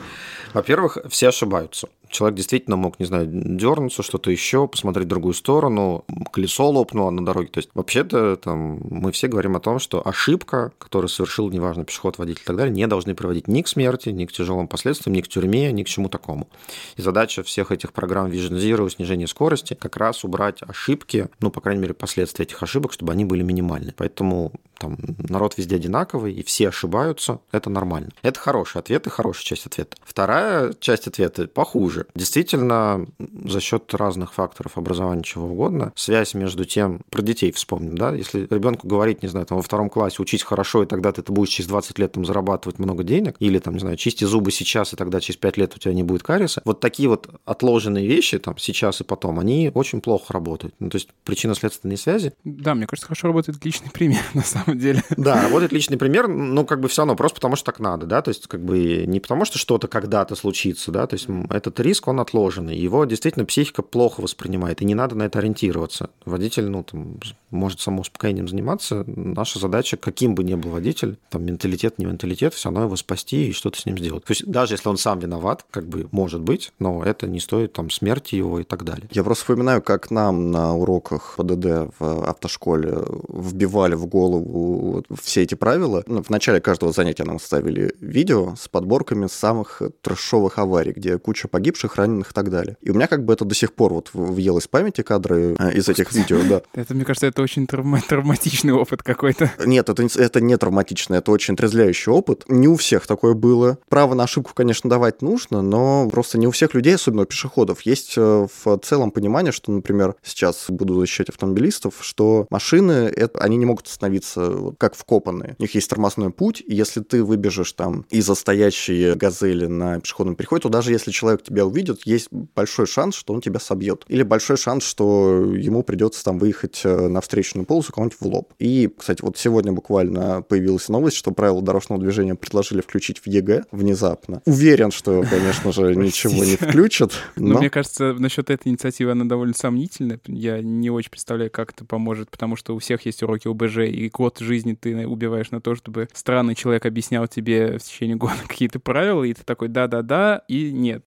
[0.52, 6.04] Во-первых, все ошибаются человек действительно мог, не знаю, дернуться, что-то еще, посмотреть в другую сторону,
[6.32, 7.48] колесо лопнуло на дороге.
[7.48, 12.18] То есть вообще-то там мы все говорим о том, что ошибка, которую совершил, неважно, пешеход,
[12.18, 15.20] водитель и так далее, не должны приводить ни к смерти, ни к тяжелым последствиям, ни
[15.20, 16.48] к тюрьме, ни к чему такому.
[16.96, 21.60] И задача всех этих программ Vision Zero, снижения скорости, как раз убрать ошибки, ну, по
[21.60, 23.92] крайней мере, последствия этих ошибок, чтобы они были минимальны.
[23.96, 28.10] Поэтому там народ везде одинаковый, и все ошибаются, это нормально.
[28.22, 29.96] Это хороший ответ и хорошая часть ответа.
[30.04, 32.03] Вторая часть ответа похуже.
[32.14, 33.06] Действительно,
[33.44, 38.46] за счет разных факторов образования чего угодно, связь между тем, про детей вспомним, да, если
[38.50, 41.50] ребенку говорить, не знаю, там во втором классе учись хорошо, и тогда ты, ты будешь
[41.50, 44.96] через 20 лет там зарабатывать много денег, или там, не знаю, чисти зубы сейчас, и
[44.96, 46.62] тогда через 5 лет у тебя не будет кариеса.
[46.64, 50.74] Вот такие вот отложенные вещи, там, сейчас и потом, они очень плохо работают.
[50.78, 52.32] Ну, то есть причинно-следственные связи.
[52.44, 55.02] Да, мне кажется, хорошо работает личный пример, на самом деле.
[55.16, 58.22] Да, работает личный пример, ну, как бы все равно, просто потому что так надо, да,
[58.22, 61.93] то есть как бы не потому что что-то когда-то случится, да, то есть этот риск,
[62.06, 66.10] он отложенный, его действительно психика плохо воспринимает, и не надо на это ориентироваться.
[66.24, 67.18] Водитель, ну, там,
[67.50, 72.68] может самоуспокоением заниматься, наша задача, каким бы ни был водитель, там, менталитет, не менталитет, все
[72.68, 74.24] равно его спасти и что-то с ним сделать.
[74.24, 77.72] То есть даже если он сам виноват, как бы может быть, но это не стоит
[77.72, 79.08] там смерти его и так далее.
[79.12, 85.54] Я просто вспоминаю, как нам на уроках ПДД в автошколе вбивали в голову все эти
[85.54, 86.02] правила.
[86.06, 91.48] Ну, в начале каждого занятия нам ставили видео с подборками самых трэшовых аварий, где куча
[91.74, 92.76] погибших, раненых и так далее.
[92.82, 95.72] И у меня как бы это до сих пор вот въелось в памяти кадры э,
[95.74, 96.62] из этих видео, да.
[96.80, 99.50] Это, мне кажется, это очень травма- травматичный опыт какой-то.
[99.64, 102.44] Нет, это, это не травматичный, это очень отрезвляющий опыт.
[102.48, 103.78] Не у всех такое было.
[103.88, 107.82] Право на ошибку, конечно, давать нужно, но просто не у всех людей, особенно у пешеходов,
[107.82, 113.56] есть э, в целом понимание, что, например, сейчас буду защищать автомобилистов, что машины, это, они
[113.56, 115.56] не могут становиться как вкопанные.
[115.58, 120.36] У них есть тормозной путь, и если ты выбежишь там из-за стоящей газели на пешеходном
[120.36, 124.04] переходе, то даже если человек тебя увидит, есть большой шанс, что он тебя собьет.
[124.08, 128.52] Или большой шанс, что ему придется там выехать э, на встречную полосу кому-нибудь в лоб.
[128.58, 133.64] И, кстати, вот сегодня буквально появилась новость, что правила дорожного движения предложили включить в ЕГЭ
[133.70, 134.42] внезапно.
[134.46, 137.12] Уверен, что, конечно же, ничего не включат.
[137.36, 140.20] Но мне кажется, насчет этой инициативы она довольно сомнительная.
[140.26, 144.08] Я не очень представляю, как это поможет, потому что у всех есть уроки ОБЖ, и
[144.08, 148.80] год жизни ты убиваешь на то, чтобы странный человек объяснял тебе в течение года какие-то
[148.80, 151.04] правила, и ты такой да-да-да, и нет.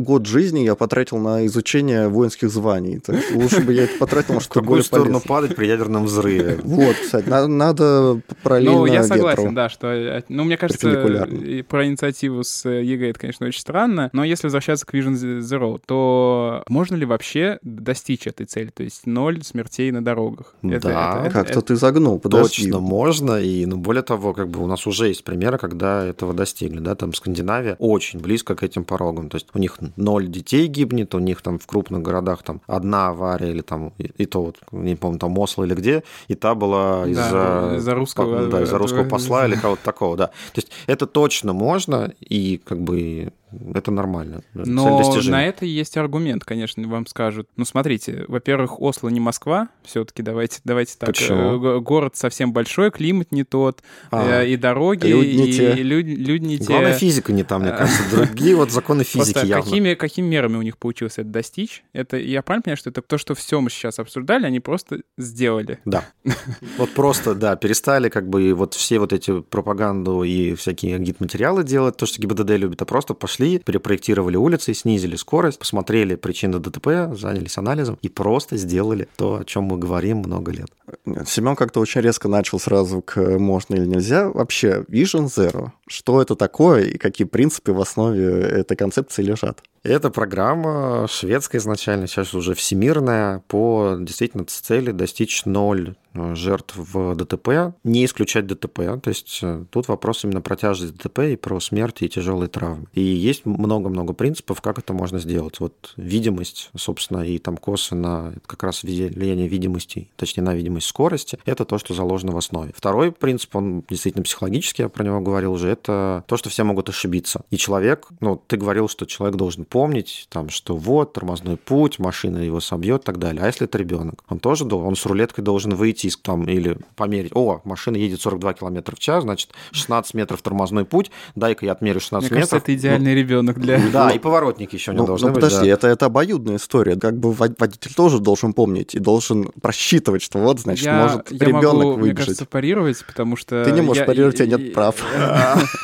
[0.00, 3.00] Год жизни я потратил на изучение воинских званий.
[3.34, 6.58] лучше бы я это потратил на что-то более сторону падать при ядерном взрыве.
[6.62, 9.88] Вот, кстати, надо параллельно Ну, я согласен, да, что...
[9.88, 11.28] Э, ну, мне кажется,
[11.68, 15.80] про инициативу с э, ЕГЭ это, конечно, очень странно, но если возвращаться к Vision Zero,
[15.84, 18.70] то можно ли вообще достичь этой цели?
[18.70, 20.54] То есть ноль смертей на дорогах?
[20.62, 22.64] Да, как-то ты загнул, подожди.
[22.64, 26.32] Точно, можно, и, ну, более того, как бы у нас уже есть примеры, когда этого
[26.34, 30.66] достигли, да, там Скандинавия очень близко к этим порогам, то есть у них ноль детей
[30.66, 34.42] гибнет, у них там в крупных городах там одна авария или там, и, и то
[34.42, 37.30] вот, не помню, там Осло или где, и та была из-за...
[37.30, 38.46] Да, из-за русского...
[38.46, 40.26] Да, из-за русского посла или кого-то такого, да.
[40.26, 43.32] То есть это точно можно, и как бы
[43.74, 44.42] это нормально.
[44.54, 47.48] Но на это есть аргумент, конечно, вам скажут.
[47.56, 51.08] Ну, смотрите, во-первых, Осло не Москва, все-таки давайте, давайте так.
[51.08, 51.64] Почему?
[51.64, 55.74] Э, город совсем большой, климат не тот, а, и дороги, люди не и те.
[55.74, 56.64] люди, люди не те.
[56.64, 58.16] Главное, физика не там, мне кажется.
[58.16, 59.64] Другие вот законы физики Просто явно.
[59.64, 61.82] Какими, какими мерами у них получилось это достичь?
[61.92, 65.78] Это, я правильно понимаю, что это то, что все мы сейчас обсуждали, они просто сделали?
[65.84, 66.04] Да.
[66.78, 71.96] Вот просто, да, перестали как бы вот все вот эти пропаганду и всякие гид-материалы делать,
[71.96, 77.16] то, что ГИБДД любит, а просто пошли пошли, перепроектировали улицы, снизили скорость, посмотрели причины ДТП,
[77.18, 80.68] занялись анализом и просто сделали то, о чем мы говорим много лет.
[81.26, 84.28] Семен как-то очень резко начал сразу к можно или нельзя.
[84.28, 89.62] Вообще, Vision Zero, что это такое и какие принципы в основе этой концепции лежат?
[89.82, 97.14] Это программа шведская изначально, сейчас уже всемирная, по действительно цели достичь ноль э, жертв в
[97.14, 99.00] ДТП, не исключать ДТП.
[99.00, 102.88] То есть э, тут вопрос именно про тяжесть ДТП и про смерти и тяжелые травмы.
[102.92, 105.60] И есть много-много принципов, как это можно сделать.
[105.60, 111.64] Вот видимость, собственно, и там косвенно как раз влияние видимости, точнее на видимость скорости, это
[111.64, 112.74] то, что заложено в основе.
[112.76, 116.90] Второй принцип, он действительно психологический, я про него говорил уже, это то, что все могут
[116.90, 117.46] ошибиться.
[117.48, 122.38] И человек, ну, ты говорил, что человек должен помнить, там, что вот, тормозной путь, машина
[122.38, 123.42] его собьет и так далее.
[123.42, 124.24] А если это ребенок?
[124.28, 128.20] Он тоже должен, он с рулеткой должен выйти пройти там или померить, о, машина едет
[128.20, 132.50] 42 км в час, значит, 16 метров тормозной путь, дай-ка я отмерю 16 Мне метров.
[132.50, 133.80] кажется, это идеальный ребенок для...
[133.92, 135.42] Да, и поворотники еще не Ну, должны ну, быть.
[135.42, 135.74] подожди, да.
[135.74, 136.96] это, это обоюдная история.
[136.96, 141.30] Как бы вод- водитель тоже должен помнить и должен просчитывать, что вот, значит, я, может
[141.30, 142.18] я ребенок могу, мне выбежать.
[142.18, 143.64] кажется, парировать, потому что...
[143.64, 144.96] Ты не можешь я- парировать, у тебя нет прав.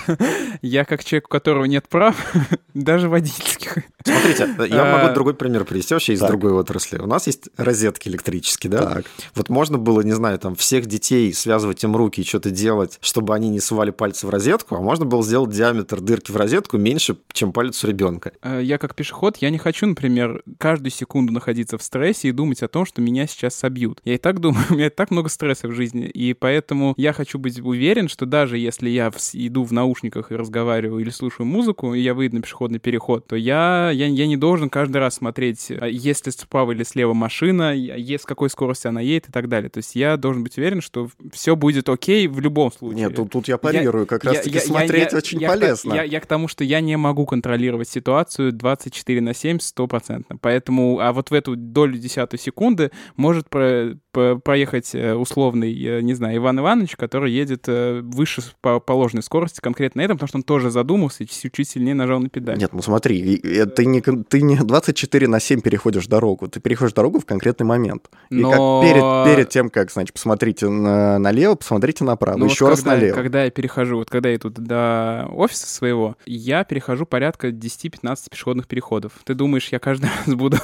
[0.62, 2.16] Я как человек, у которого нет прав,
[2.74, 3.75] даже водительских.
[4.04, 6.30] Смотрите, я могу другой пример привести вообще из так.
[6.30, 6.98] другой отрасли.
[6.98, 8.94] У нас есть розетки электрические, да?
[8.94, 9.06] Так.
[9.34, 13.34] Вот можно было, не знаю, там всех детей связывать им руки и что-то делать, чтобы
[13.34, 17.16] они не сували пальцы в розетку, а можно было сделать диаметр дырки в розетку меньше,
[17.32, 18.32] чем палец у ребенка.
[18.42, 22.62] Э, Я как пешеход, я не хочу, например, каждую секунду находиться в стрессе и думать
[22.62, 24.00] о том, что меня сейчас собьют.
[24.04, 27.38] Я и так думаю, у меня так много стресса в жизни, и поэтому я хочу
[27.38, 32.00] быть уверен, что даже если я иду в наушниках и разговариваю или слушаю музыку, и
[32.00, 35.86] я выйду на пешеходный переход, то я, я, я не должен каждый раз смотреть, а
[35.86, 39.70] есть ли справа или слева машина, есть с какой скоростью она едет и так далее.
[39.70, 43.04] То есть я должен быть уверен, что все будет окей в любом случае.
[43.06, 44.06] Нет, тут, тут я парирую.
[44.06, 45.94] Как Я- раз-таки я- я- смотреть я- очень я полезно.
[45.94, 50.36] Я, я к тому, что я не могу контролировать ситуацию 24 на 7 стопроцентно.
[50.40, 53.96] Поэтому, а вот в эту долю десятую секунды может про-
[54.42, 59.60] проехать э, условный, э, не знаю, Иван Иванович, который едет э, выше по положенной скорости
[59.60, 62.58] конкретно на этом, потому что он тоже задумался и чуть чуть сильнее нажал на педаль.
[62.58, 67.20] Нет, ну смотри, ты не, ты не 24 на 7 переходишь дорогу, ты переходишь дорогу
[67.20, 68.08] в конкретный момент.
[68.30, 68.50] И Но-
[68.82, 72.80] как перед, перед тем, как, значит, посмотрите на- налево, посмотрите направо, Ну вот еще раз
[72.80, 73.14] когда, налево.
[73.14, 78.66] Когда я перехожу, вот когда я тут до офиса своего, я перехожу порядка 10-15 пешеходных
[78.66, 79.12] переходов.
[79.24, 80.56] Ты думаешь, я каждый раз буду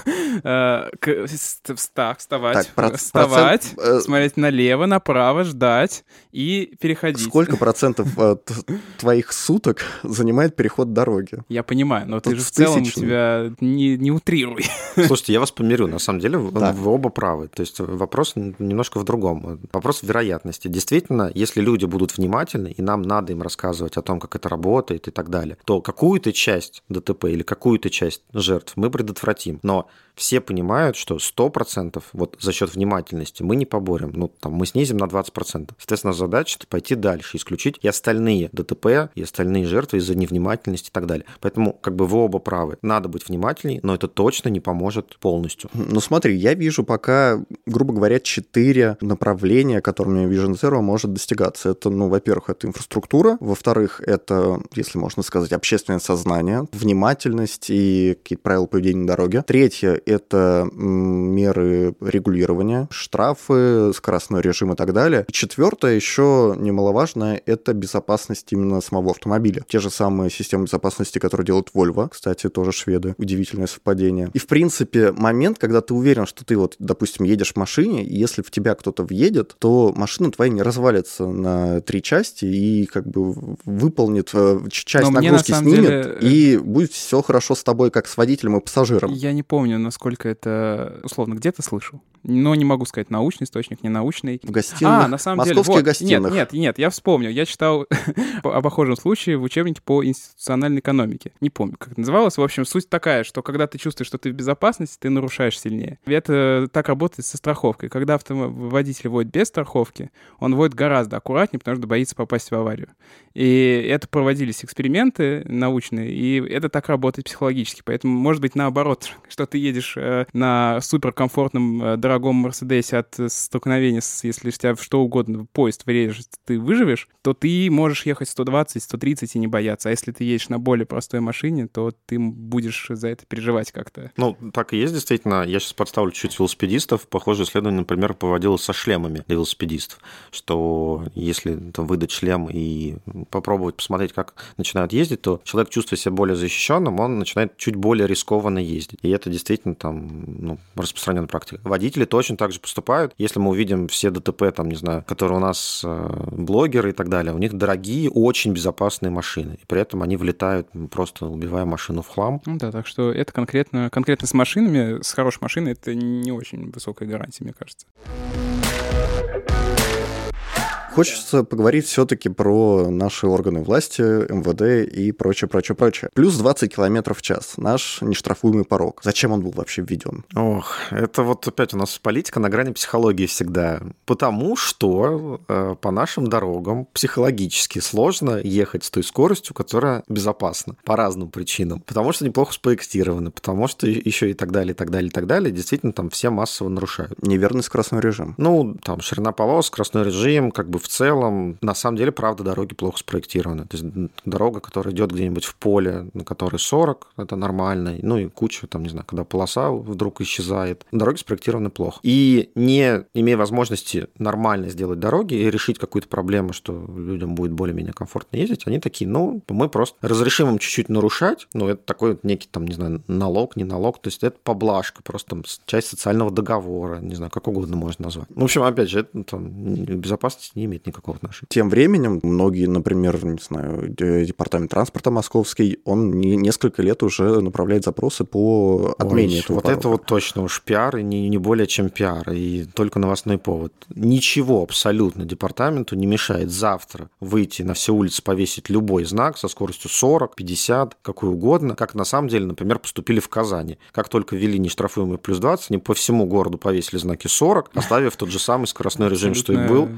[0.42, 6.74] э, к- с- вста- вставать, Так, проц- вставать, процент, э, смотреть налево, направо, ждать и
[6.80, 7.26] переходить.
[7.26, 8.36] Сколько процентов э,
[8.98, 11.38] твоих суток занимает переход дороги?
[11.48, 14.64] Я понимаю, но ты же в целом у тебя не, утрируй.
[15.06, 15.86] Слушайте, я вас помирю.
[15.86, 17.48] На самом деле, вы оба правы.
[17.48, 19.60] То есть вопрос немножко в другом.
[19.72, 20.68] Вопрос вероятности.
[20.68, 25.08] Действительно, если люди будут внимательны, и нам надо им рассказывать о том, как это работает
[25.08, 29.58] и так далее, то какую-то часть ДТП или какую-то часть жертв мы предотвратим.
[29.62, 34.12] Но все понимают, что 100% вот за счет внимательности мы не поборем.
[34.14, 35.70] Ну, там, мы снизим на 20%.
[35.78, 41.06] Соответственно, задача— пойти дальше, исключить и остальные ДТП, и остальные жертвы из-за невнимательности и так
[41.06, 41.26] далее.
[41.40, 42.78] Поэтому, как бы, вы оба правы.
[42.82, 45.70] Надо быть внимательней, но это точно не поможет полностью.
[45.72, 51.70] Ну смотри, я вижу пока, грубо говоря, четыре направления, которыми Vision Zero может достигаться.
[51.70, 58.42] Это, ну, во-первых, это инфраструктура, во-вторых, это, если можно сказать, общественное сознание, внимательность и какие-то
[58.42, 59.42] правила поведения на дороге.
[59.46, 65.24] Третье— это меры регулирования, штрафы, скоростной режим и так далее.
[65.28, 69.64] И четвертое, еще немаловажное, это безопасность именно самого автомобиля.
[69.68, 73.14] Те же самые системы безопасности, которые делают Volvo, кстати, тоже шведы.
[73.18, 74.30] Удивительное совпадение.
[74.34, 78.16] И, в принципе, момент, когда ты уверен, что ты вот, допустим, едешь в машине, и
[78.16, 83.06] если в тебя кто-то въедет, то машина твоя не развалится на три части и как
[83.06, 87.54] бы выполнит э, часть Но на нагрузки самом снимет, деле, э, и будет все хорошо
[87.54, 89.12] с тобой, как с водителем и пассажиром.
[89.12, 92.00] Я не помню, насколько это условно где-то слышал.
[92.24, 94.40] Но не могу сказать, научный источник, не научный.
[94.42, 96.32] В гостиных, А, на самом московских деле, вот, гостиных.
[96.32, 97.30] Нет, нет, нет, я вспомнил.
[97.30, 97.86] Я читал
[98.42, 101.32] о похожем случае в учебнике по институциональной экономике.
[101.40, 102.36] Не помню, как это называлось.
[102.36, 105.98] В общем, суть такая, что когда ты чувствуешь, что ты в безопасности, ты нарушаешь сильнее.
[106.06, 107.88] Это так работает со страховкой.
[107.88, 112.88] Когда автоводитель водит без страховки, он водит гораздо аккуратнее, потому что боится попасть в аварию.
[113.34, 117.82] И это проводились эксперименты научные, и это так работает психологически.
[117.84, 123.28] Поэтому, может быть, наоборот, что ты едешь э, на суперкомфортном э, дорогом Мерседесе от э,
[123.28, 128.82] столкновения, с, если тебя что угодно поезд врежет, ты выживешь, то ты можешь ехать 120,
[128.82, 129.88] 130 и не бояться.
[129.88, 134.10] А если ты едешь на более простой машине, то ты будешь за это переживать как-то.
[134.16, 135.44] Ну, так и есть, действительно.
[135.44, 137.08] Я сейчас подставлю чуть велосипедистов.
[137.08, 142.96] Похожее исследование, например, проводилось со шлемами для велосипедистов, что если там, выдать шлем и
[143.30, 148.06] попробовать посмотреть, как начинают ездить, то человек, чувствуя себя более защищенным, он начинает чуть более
[148.06, 148.98] рискованно ездить.
[149.02, 151.60] И это действительно там ну, распространенная практика.
[151.64, 153.14] Водители точно так же поступают.
[153.18, 157.08] Если мы увидим все ДТП, там, не знаю, которые у нас э, блогеры и так
[157.08, 159.58] далее, у них дорогие, очень безопасные машины.
[159.62, 162.40] И при этом они влетают, просто убивая машину в хлам.
[162.46, 166.70] Ну да, так что это конкретно, конкретно с машинами, с хорошей машиной, это не очень
[166.70, 167.86] высокая гарантия, мне кажется.
[170.94, 176.10] Хочется поговорить все-таки про наши органы власти, МВД и прочее, прочее, прочее.
[176.12, 177.54] Плюс 20 километров в час.
[177.56, 179.00] Наш нештрафуемый порог.
[179.02, 180.24] Зачем он был вообще введен?
[180.36, 183.80] Ох, это вот опять у нас политика на грани психологии всегда.
[184.04, 190.76] Потому что э, по нашим дорогам психологически сложно ехать с той скоростью, которая безопасна.
[190.84, 191.80] По разным причинам.
[191.80, 195.26] Потому что неплохо спроектированы, потому что еще и так далее, и так далее, и так
[195.26, 195.52] далее.
[195.52, 197.22] Действительно, там все массово нарушают.
[197.22, 198.34] Неверный скоростной режим.
[198.36, 202.74] Ну, там ширина полос, скоростной режим, как бы в целом, на самом деле, правда, дороги
[202.74, 203.66] плохо спроектированы.
[203.66, 208.28] То есть дорога, которая идет где-нибудь в поле, на которой 40, это нормально, ну и
[208.28, 210.86] куча, там, не знаю, когда полоса вдруг исчезает.
[210.92, 212.00] Дороги спроектированы плохо.
[212.02, 217.92] И не имея возможности нормально сделать дороги и решить какую-то проблему, что людям будет более-менее
[217.92, 222.24] комфортно ездить, они такие, ну, мы просто разрешим им чуть-чуть нарушать, ну, это такой вот
[222.24, 226.30] некий, там, не знаю, налог, не налог, то есть это поблажка, просто там, часть социального
[226.30, 228.28] договора, не знаю, как угодно можно назвать.
[228.30, 231.46] В общем, опять же, это там, безопасности не имеет никакого отношения.
[231.48, 237.84] Тем временем многие, например, не знаю, департамент транспорта московский, он не, несколько лет уже направляет
[237.84, 239.78] запросы по отмене Ой, этого Вот порога.
[239.80, 243.72] это вот точно уж пиар, и не, не более чем пиар, и только новостной повод.
[243.94, 249.90] Ничего абсолютно департаменту не мешает завтра выйти на все улицы, повесить любой знак со скоростью
[249.90, 253.78] 40, 50, какой угодно, как на самом деле, например, поступили в Казани.
[253.92, 258.30] Как только ввели нештрафуемый плюс 20, они по всему городу повесили знаки 40, оставив тот
[258.30, 259.88] же самый скоростной режим, что и был.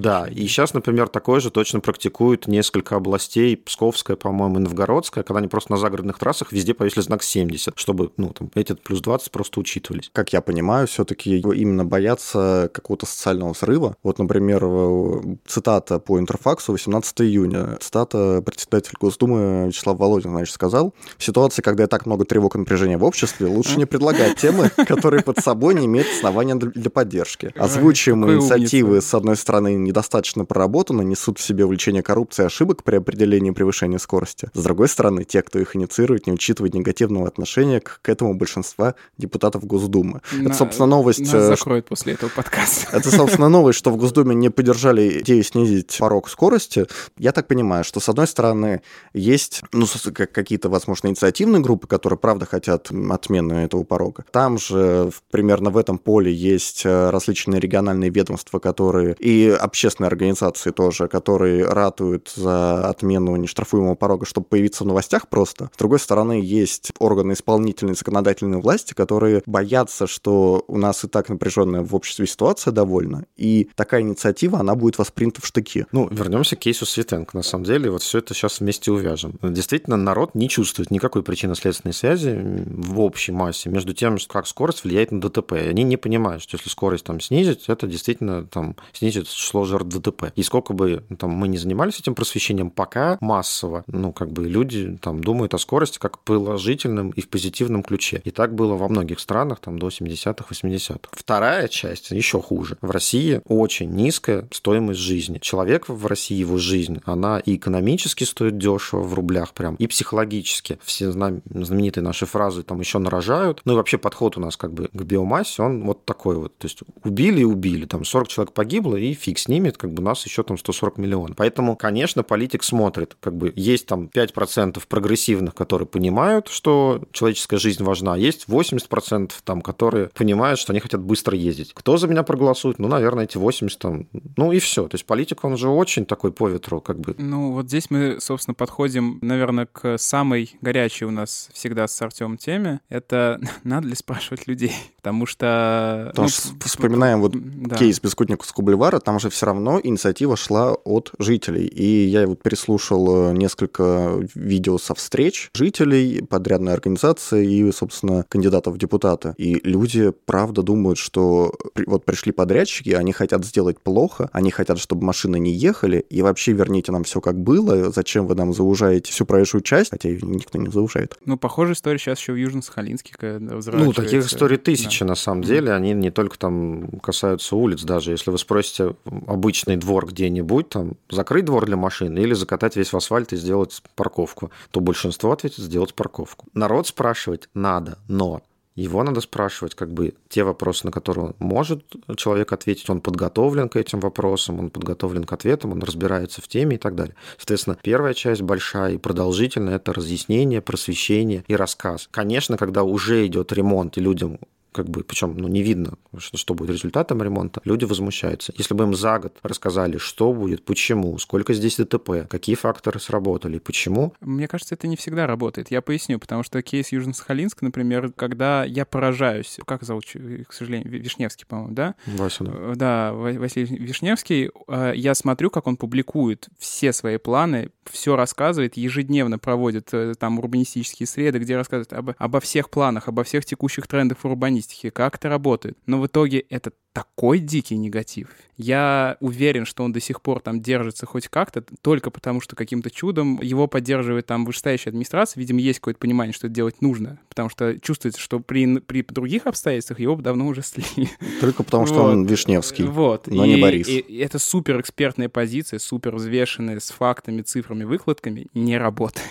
[0.00, 5.38] Да, и сейчас, например, такое же точно практикуют несколько областей, Псковская, по-моему, и Новгородская, когда
[5.38, 9.30] они просто на загородных трассах везде повесили знак 70, чтобы, ну, там, эти плюс 20
[9.30, 10.10] просто учитывались.
[10.12, 13.96] как я понимаю, все-таки именно боятся какого-то социального взрыва.
[14.02, 17.76] Вот, например, э, цитата по интерфаксу 18 июня.
[17.80, 22.96] Цитата председатель Госдумы Вячеслав Володин, значит, сказал, в ситуации, когда так много тревог и напряжения
[22.96, 27.52] в обществе, лучше не предлагать темы, которые под собой не имеют основания для поддержки.
[27.56, 32.96] Озвучиваемые инициативы, с одной стороны, недостаточно проработаны, несут в себе увлечение коррупции и ошибок при
[32.96, 34.48] определении превышения скорости.
[34.54, 38.94] С другой стороны, те, кто их инициирует, не учитывают негативного отношения к, к этому большинства
[39.18, 40.22] депутатов Госдумы.
[40.32, 42.88] На- Это, собственно, новость, Нас э, закроют после этого подкаста.
[42.96, 46.86] это, собственно, новость, что в Госдуме не поддержали идею снизить порог скорости.
[47.18, 48.82] Я так понимаю, что, с одной стороны,
[49.12, 54.24] есть ну, какие-то, возможно, инициативные группы, которые, правда, хотят отмены этого порога.
[54.30, 60.70] Там же примерно в этом поле есть э, различные региональные ведомства, которые и общественные организации
[60.70, 65.70] тоже, которые ратуют за отмену нештрафуемого порога, чтобы появиться в новостях просто.
[65.74, 71.08] С другой стороны, есть органы исполнительной и законодательной власти, которые боятся, что у нас и
[71.08, 75.86] так напряженная в обществе ситуация довольно, и такая инициатива, она будет воспринята в штыки.
[75.92, 77.36] Ну, вернемся к кейсу Светенко.
[77.36, 79.38] На самом деле, вот все это сейчас вместе увяжем.
[79.42, 85.12] Действительно, народ не чувствует никакой причинно-следственной связи в общей массе между тем, как скорость влияет
[85.12, 85.52] на ДТП.
[85.52, 89.88] И они не понимают, что если скорость там снизить, это действительно там снизит число жертв
[89.88, 90.32] ДТП.
[90.36, 94.48] И сколько бы ну, там мы не занимались этим просвещением, пока массово, ну, как бы
[94.48, 98.20] люди там думают о скорости как положительном и в позитивном ключе.
[98.24, 101.10] И так было во многих странах там до 70-х, 80-х.
[101.12, 102.76] Вторая часть еще хуже.
[102.80, 105.38] В России очень низкая стоимость жизни.
[105.38, 110.78] Человек в России, его жизнь, она и экономически стоит дешево в рублях прям, и психологически.
[110.82, 113.60] Все знам- знаменитые наши фразы там еще нарожают.
[113.64, 116.56] Ну и вообще подход у нас как бы к биомассе, он вот такой вот.
[116.58, 117.86] То есть убили и убили.
[117.86, 120.98] Там 40 человек погибло, и фиг с ними, как бы у нас еще там 140
[120.98, 121.36] миллионов.
[121.36, 127.82] Поэтому, конечно, политик смотрит, как бы есть там 5% прогрессивных, которые понимают, что человеческая жизнь
[127.84, 131.72] важна, есть 80% там, которые понимают, что они хотят быстро ездить.
[131.74, 132.78] Кто за меня проголосует?
[132.78, 134.88] Ну, наверное, эти 80 там, ну и все.
[134.88, 137.14] То есть политик, он же очень такой по ветру, как бы.
[137.18, 142.36] Ну, вот здесь мы, собственно, подходим, наверное, к самой горячей у нас всегда с Артемом
[142.36, 142.80] теме.
[142.88, 144.74] Это надо ли спрашивать людей?
[144.96, 146.06] Потому что...
[146.10, 147.76] Потому ну, что вспоминаем вот да.
[147.76, 151.66] кейс Бескутниковского бульвара, там же все равно инициатива шла от жителей.
[151.66, 158.74] И я вот переслушал э, несколько видео со встреч жителей, подрядной организации и, собственно, кандидатов
[158.74, 159.34] в депутаты.
[159.36, 161.52] И люди, правда, думают, что
[161.86, 166.52] вот пришли подрядчики, они хотят сделать плохо, они хотят, чтобы машины не ехали, и вообще
[166.52, 170.58] верните нам все как было, зачем вы нам заужаете всю проезжую часть, хотя ее никто
[170.58, 171.16] не заужает.
[171.24, 175.06] Ну, похожая история сейчас еще в Южно-Сахалинске, когда Ну, таких историй тысячи, Да.
[175.10, 175.72] на самом деле.
[175.72, 178.10] Они не только там касаются улиц даже.
[178.12, 178.94] Если вы спросите
[179.30, 183.80] обычный двор где-нибудь, там, закрыть двор для машин или закатать весь в асфальт и сделать
[183.94, 186.46] парковку, то большинство ответит сделать парковку.
[186.52, 188.42] Народ спрашивать надо, но
[188.74, 191.84] его надо спрашивать, как бы те вопросы, на которые может
[192.16, 196.76] человек ответить, он подготовлен к этим вопросам, он подготовлен к ответам, он разбирается в теме
[196.76, 197.14] и так далее.
[197.36, 202.08] Соответственно, первая часть большая и продолжительная– это разъяснение, просвещение и рассказ.
[202.10, 204.38] Конечно, когда уже идет ремонт, и людям
[204.72, 208.52] как бы, причем ну, не видно, что, что будет результатом ремонта, люди возмущаются.
[208.56, 213.58] Если бы им за год рассказали, что будет, почему, сколько здесь ДТП, какие факторы сработали,
[213.58, 214.14] почему.
[214.20, 215.70] Мне кажется, это не всегда работает.
[215.70, 221.46] Я поясню, потому что кейс Южно-Сахалинск, например, когда я поражаюсь, как зовут, к сожалению, Вишневский,
[221.46, 221.94] по-моему, да?
[222.06, 222.52] Вася, да.
[222.54, 224.50] Э, да, Василий Вишневский.
[224.68, 230.38] Э, я смотрю, как он публикует все свои планы, все рассказывает, ежедневно проводит э, там
[230.38, 234.24] урбанистические среды, где рассказывает об, обо всех планах, обо всех текущих трендах в
[234.60, 235.78] урбанистике, как это работает.
[235.86, 238.28] Но в итоге это такой дикий негатив.
[238.56, 242.90] Я уверен, что он до сих пор там держится хоть как-то, только потому что каким-то
[242.90, 245.40] чудом его поддерживает там вышестоящая администрация.
[245.40, 249.46] Видимо, есть какое-то понимание, что это делать нужно, потому что чувствуется, что при, при других
[249.46, 251.08] обстоятельствах его давно уже слили.
[251.40, 252.12] Только потому, что вот.
[252.12, 253.28] он Вишневский, вот.
[253.28, 253.88] но и, не Борис.
[253.88, 259.26] И, и это супер экспертная позиция, супер взвешенная, с фактами, цифрами, выкладками, не работает.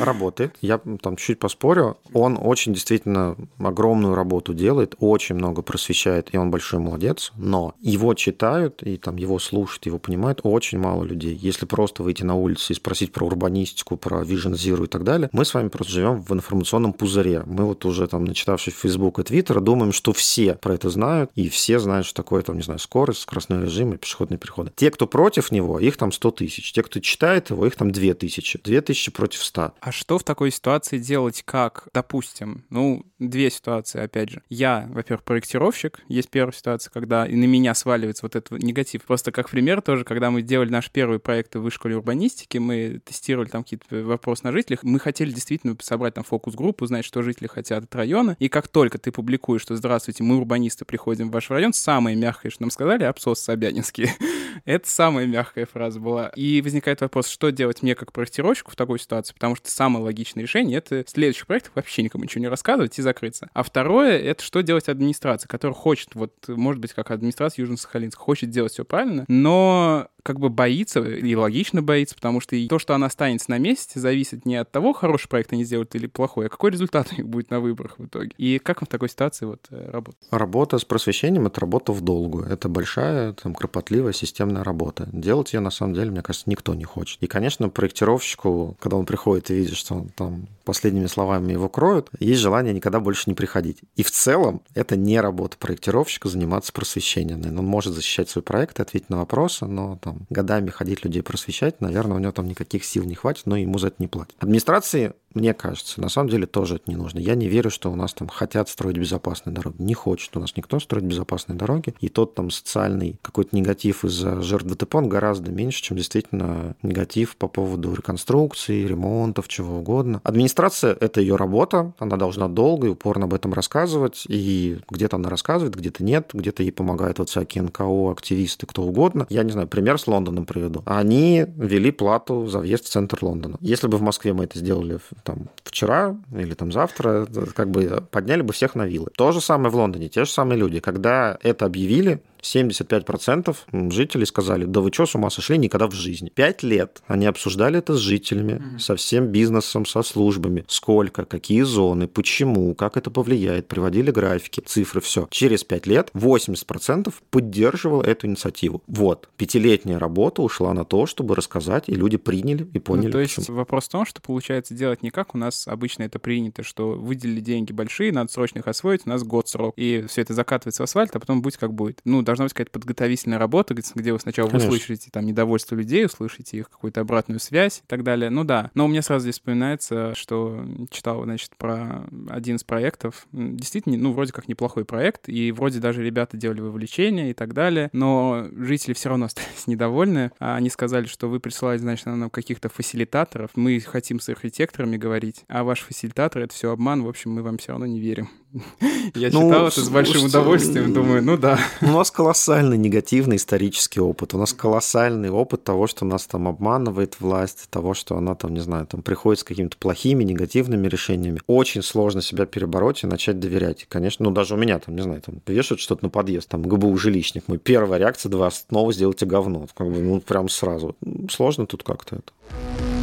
[0.00, 0.56] Работает.
[0.62, 1.98] Я там чуть поспорю.
[2.12, 7.74] Он очень действительно огромную работу делает, очень много просвещает, и он большой молодец молодец, но
[7.80, 11.34] его читают и там его слушают, его понимают очень мало людей.
[11.34, 15.28] Если просто выйти на улицу и спросить про урбанистику, про Vision Zero и так далее,
[15.32, 17.42] мы с вами просто живем в информационном пузыре.
[17.46, 21.48] Мы вот уже там, начитавшись Facebook и Twitter, думаем, что все про это знают, и
[21.48, 24.72] все знают, что такое там, не знаю, скорость, скоростной режим и пешеходные переходы.
[24.76, 26.72] Те, кто против него, их там 100 тысяч.
[26.72, 28.60] Те, кто читает его, их там 2 тысячи.
[28.62, 29.72] 2 тысячи против 100.
[29.80, 34.42] А что в такой ситуации делать, как, допустим, ну, две ситуации, опять же.
[34.48, 39.02] Я, во-первых, проектировщик, есть первая ситуация, когда и на меня сваливается вот этот негатив.
[39.02, 43.48] Просто как пример тоже, когда мы делали наш первый проект в вышколе урбанистики, мы тестировали
[43.48, 47.84] там какие-то вопросы на жителях, мы хотели действительно собрать там фокус-группу, узнать, что жители хотят
[47.84, 51.72] от района, и как только ты публикуешь, что «Здравствуйте, мы урбанисты, приходим в ваш район»,
[51.72, 54.10] самое мягкое, что нам сказали, абсос Собянинский.
[54.64, 56.28] Это самая мягкая фраза была.
[56.36, 60.42] И возникает вопрос, что делать мне как проектировщику в такой ситуации, потому что самое логичное
[60.42, 63.50] решение— это в следующих проектах вообще никому ничего не рассказывать и закрыться.
[63.52, 68.50] А второе— это что делать администрация, которая хочет, вот, может быть, как администрация Южно-Сахалинска, хочет
[68.50, 73.06] делать все правильно, но как бы боится, и логично боится, потому что то, что она
[73.06, 76.70] останется на месте, зависит не от того, хороший проект они сделают или плохой, а какой
[76.70, 78.30] результат у них будет на выборах в итоге.
[78.38, 80.20] И как в такой ситуации вот э, работать?
[80.30, 82.46] Работа с просвещением— это работа в долгую.
[82.46, 85.08] Это большая, там, кропотливая системная работа.
[85.12, 87.22] Делать ее, на самом деле, мне кажется, никто не хочет.
[87.22, 92.08] И, конечно, проектировщику, когда он приходит и видит, что он там последними словами его кроют,
[92.18, 93.82] есть желание никогда больше не приходить.
[93.96, 97.42] И в целом это не работа проектировщика заниматься просвещением.
[97.58, 101.80] Он может защищать свой проект ответить на вопросы, но там там, годами ходить людей просвещать,
[101.80, 104.36] наверное, у него там никаких сил не хватит, но ему за это не платят.
[104.38, 107.18] Администрации мне кажется, на самом деле тоже это не нужно.
[107.18, 109.76] Я не верю, что у нас там хотят строить безопасные дороги.
[109.78, 111.94] Не хочет у нас никто строить безопасные дороги.
[112.00, 117.36] И тот там социальный какой-то негатив из-за жертв ДТП, он гораздо меньше, чем действительно негатив
[117.36, 120.20] по поводу реконструкции, ремонтов, чего угодно.
[120.24, 124.24] Администрация— это ее работа, она должна долго и упорно об этом рассказывать.
[124.28, 129.26] И где-то она рассказывает, где-то нет, где-то ей помогают вот всякие НКО, активисты, кто угодно.
[129.28, 130.82] Я не знаю, пример с Лондоном приведу.
[130.86, 133.56] Они ввели плату за въезд в центр Лондона.
[133.60, 138.42] Если бы в Москве мы это сделали там вчера или там завтра, как бы подняли
[138.42, 139.08] бы всех на вилы.
[139.16, 140.80] То же самое в Лондоне, те же самые люди.
[140.80, 146.30] Когда это объявили, 75% жителей сказали, да вы что, с ума сошли, никогда в жизни.
[146.34, 148.78] Пять лет они обсуждали это с жителями, mm-hmm.
[148.78, 150.64] со всем бизнесом, со службами.
[150.68, 155.26] Сколько, какие зоны, почему, как это повлияет, приводили графики, цифры, все.
[155.30, 158.82] Через пять лет 80% поддерживало эту инициативу.
[158.86, 163.20] Вот, пятилетняя работа ушла на то, чтобы рассказать, и люди приняли и поняли, ну, То
[163.20, 163.56] есть почему.
[163.56, 167.40] вопрос в том, что получается делать не как у нас обычно это принято, что выделили
[167.40, 170.84] деньги большие, надо срочно их освоить, у нас год срок, и все это закатывается в
[170.84, 172.00] асфальт, а потом будет как будет.
[172.04, 174.68] Ну, должна быть какая-то подготовительная работа, где вы сначала Конечно.
[174.68, 178.30] услышите там недовольство людей, услышите их какую-то обратную связь и так далее.
[178.30, 178.70] Ну да.
[178.74, 183.26] Но у меня сразу здесь вспоминается, что читал, значит, про один из проектов.
[183.32, 187.88] Действительно, ну, вроде как неплохой проект, и вроде даже ребята делали вовлечение и так далее,
[187.92, 190.32] но жители все равно остались недовольны.
[190.38, 195.44] А они сказали, что вы присылаете, значит, нам каких-то фасилитаторов, мы хотим с архитекторами говорить,
[195.48, 198.28] а ваш фасилитатор— это все обман, в общем, мы вам все равно не верим.
[199.14, 201.58] Я ну, читал это с большим удовольствием, думаю, ну да.
[201.80, 204.34] У нас колоссальный негативный исторический опыт.
[204.34, 208.60] У нас колоссальный опыт того, что нас там обманывает власть, того, что она там, не
[208.60, 211.40] знаю, там приходит с какими-то плохими, негативными решениями.
[211.46, 213.86] Очень сложно себя перебороть и начать доверять.
[213.88, 216.96] Конечно, ну даже у меня там, не знаю, там вешают что-то на подъезд, там ГБУ
[216.96, 217.48] жилищник.
[217.48, 219.66] Мой первая реакция, два, снова сделайте говно.
[219.74, 220.94] Как бы, ну, прям сразу.
[221.28, 222.93] Сложно тут как-то это.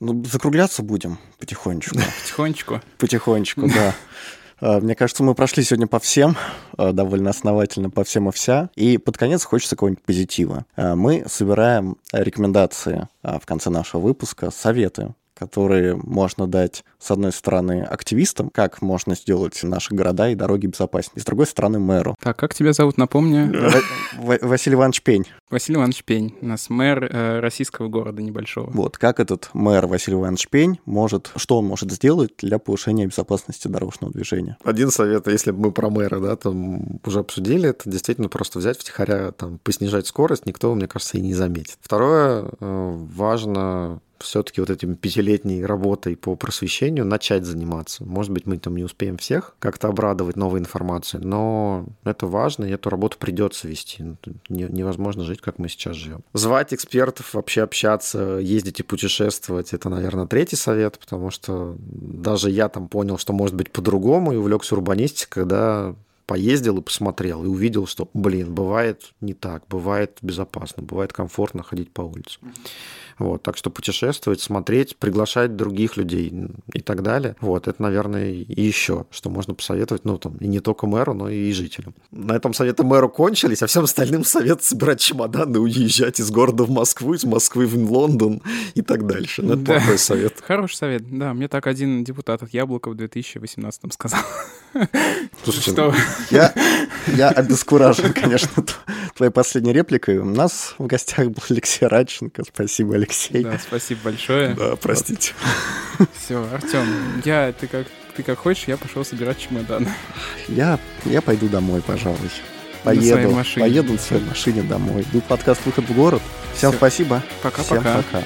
[0.00, 1.96] Ну, закругляться будем потихонечку.
[2.22, 2.80] Потихонечку.
[2.98, 3.94] Потихонечку, да.
[4.60, 6.36] А, мне кажется, мы прошли сегодня по всем,
[6.76, 8.70] а, довольно основательно по всем и вся.
[8.76, 10.66] И под конец хочется какого-нибудь позитива.
[10.76, 17.82] А, мы собираем рекомендации в конце нашего выпуска, советы которые можно дать, с одной стороны,
[17.82, 22.14] активистам, как можно сделать наши города и дороги безопаснее, с другой стороны, мэру.
[22.20, 23.52] Так, как тебя зовут, напомню?
[24.16, 25.26] Василий Иванович Пень.
[25.50, 28.70] Василий Иванович Пень, у нас мэр э, российского города небольшого.
[28.70, 33.68] Вот, как этот мэр Василий Иванович Пень может, что он может сделать для повышения безопасности
[33.68, 34.56] дорожного движения?
[34.64, 38.78] Один совет, если бы мы про мэра, да, там уже обсудили, это действительно просто взять
[38.78, 41.78] втихаря, там, поснижать скорость, никто, мне кажется, и не заметит.
[41.80, 48.04] Второе, э, важно все-таки вот этим пятилетней работой по просвещению начать заниматься.
[48.04, 52.70] Может быть, мы там не успеем всех как-то обрадовать новой информацией, но это важно, и
[52.70, 54.02] эту работу придется вести.
[54.02, 54.16] Ну,
[54.48, 56.22] невозможно жить, как мы сейчас живем.
[56.32, 62.68] Звать экспертов, вообще общаться, ездить и путешествовать, это, наверное, третий совет, потому что даже я
[62.68, 65.94] там понял, что может быть по-другому, и увлекся урбанистикой, когда
[66.26, 71.92] поездил и посмотрел, и увидел, что, блин, бывает не так, бывает безопасно, бывает комфортно ходить
[71.92, 72.38] по улице.
[73.18, 76.32] Вот, так что путешествовать, смотреть, приглашать других людей
[76.72, 77.36] и так далее.
[77.40, 81.28] Вот, это, наверное, и еще, что можно посоветовать, ну, там, и не только мэру, но
[81.28, 81.94] и жителям.
[82.10, 86.70] На этом советы мэру кончились, а всем остальным совет собирать чемоданы, уезжать из города в
[86.70, 88.42] Москву, из Москвы в Лондон
[88.74, 89.42] и так дальше.
[89.42, 89.74] Ну, это да.
[89.74, 90.34] плохой совет.
[90.40, 91.34] Хороший совет, да.
[91.34, 94.20] Мне так один депутат от Яблока в 2018 сказал.
[95.44, 95.94] Слушайте, что?
[96.30, 96.52] Я,
[97.06, 98.64] я обескуражен, конечно,
[99.14, 100.18] твоей последней репликой.
[100.18, 102.42] У нас в гостях был Алексей Радченко.
[102.44, 103.03] Спасибо, Алексей.
[103.42, 104.54] Да, спасибо большое.
[104.54, 105.34] Да, простите.
[106.16, 106.86] Все, Артем,
[107.24, 107.86] я, ты как,
[108.16, 109.88] ты как хочешь, я пошел собирать чемодан.
[110.48, 112.18] Я, я пойду домой, пожалуй.
[112.82, 115.06] Поеду, на поеду на своей машине домой.
[115.10, 116.20] Будет подкаст «Выход в город».
[116.54, 116.78] Всем Все.
[116.78, 117.22] спасибо.
[117.42, 117.80] Пока-пока.
[117.80, 118.24] Всем пока.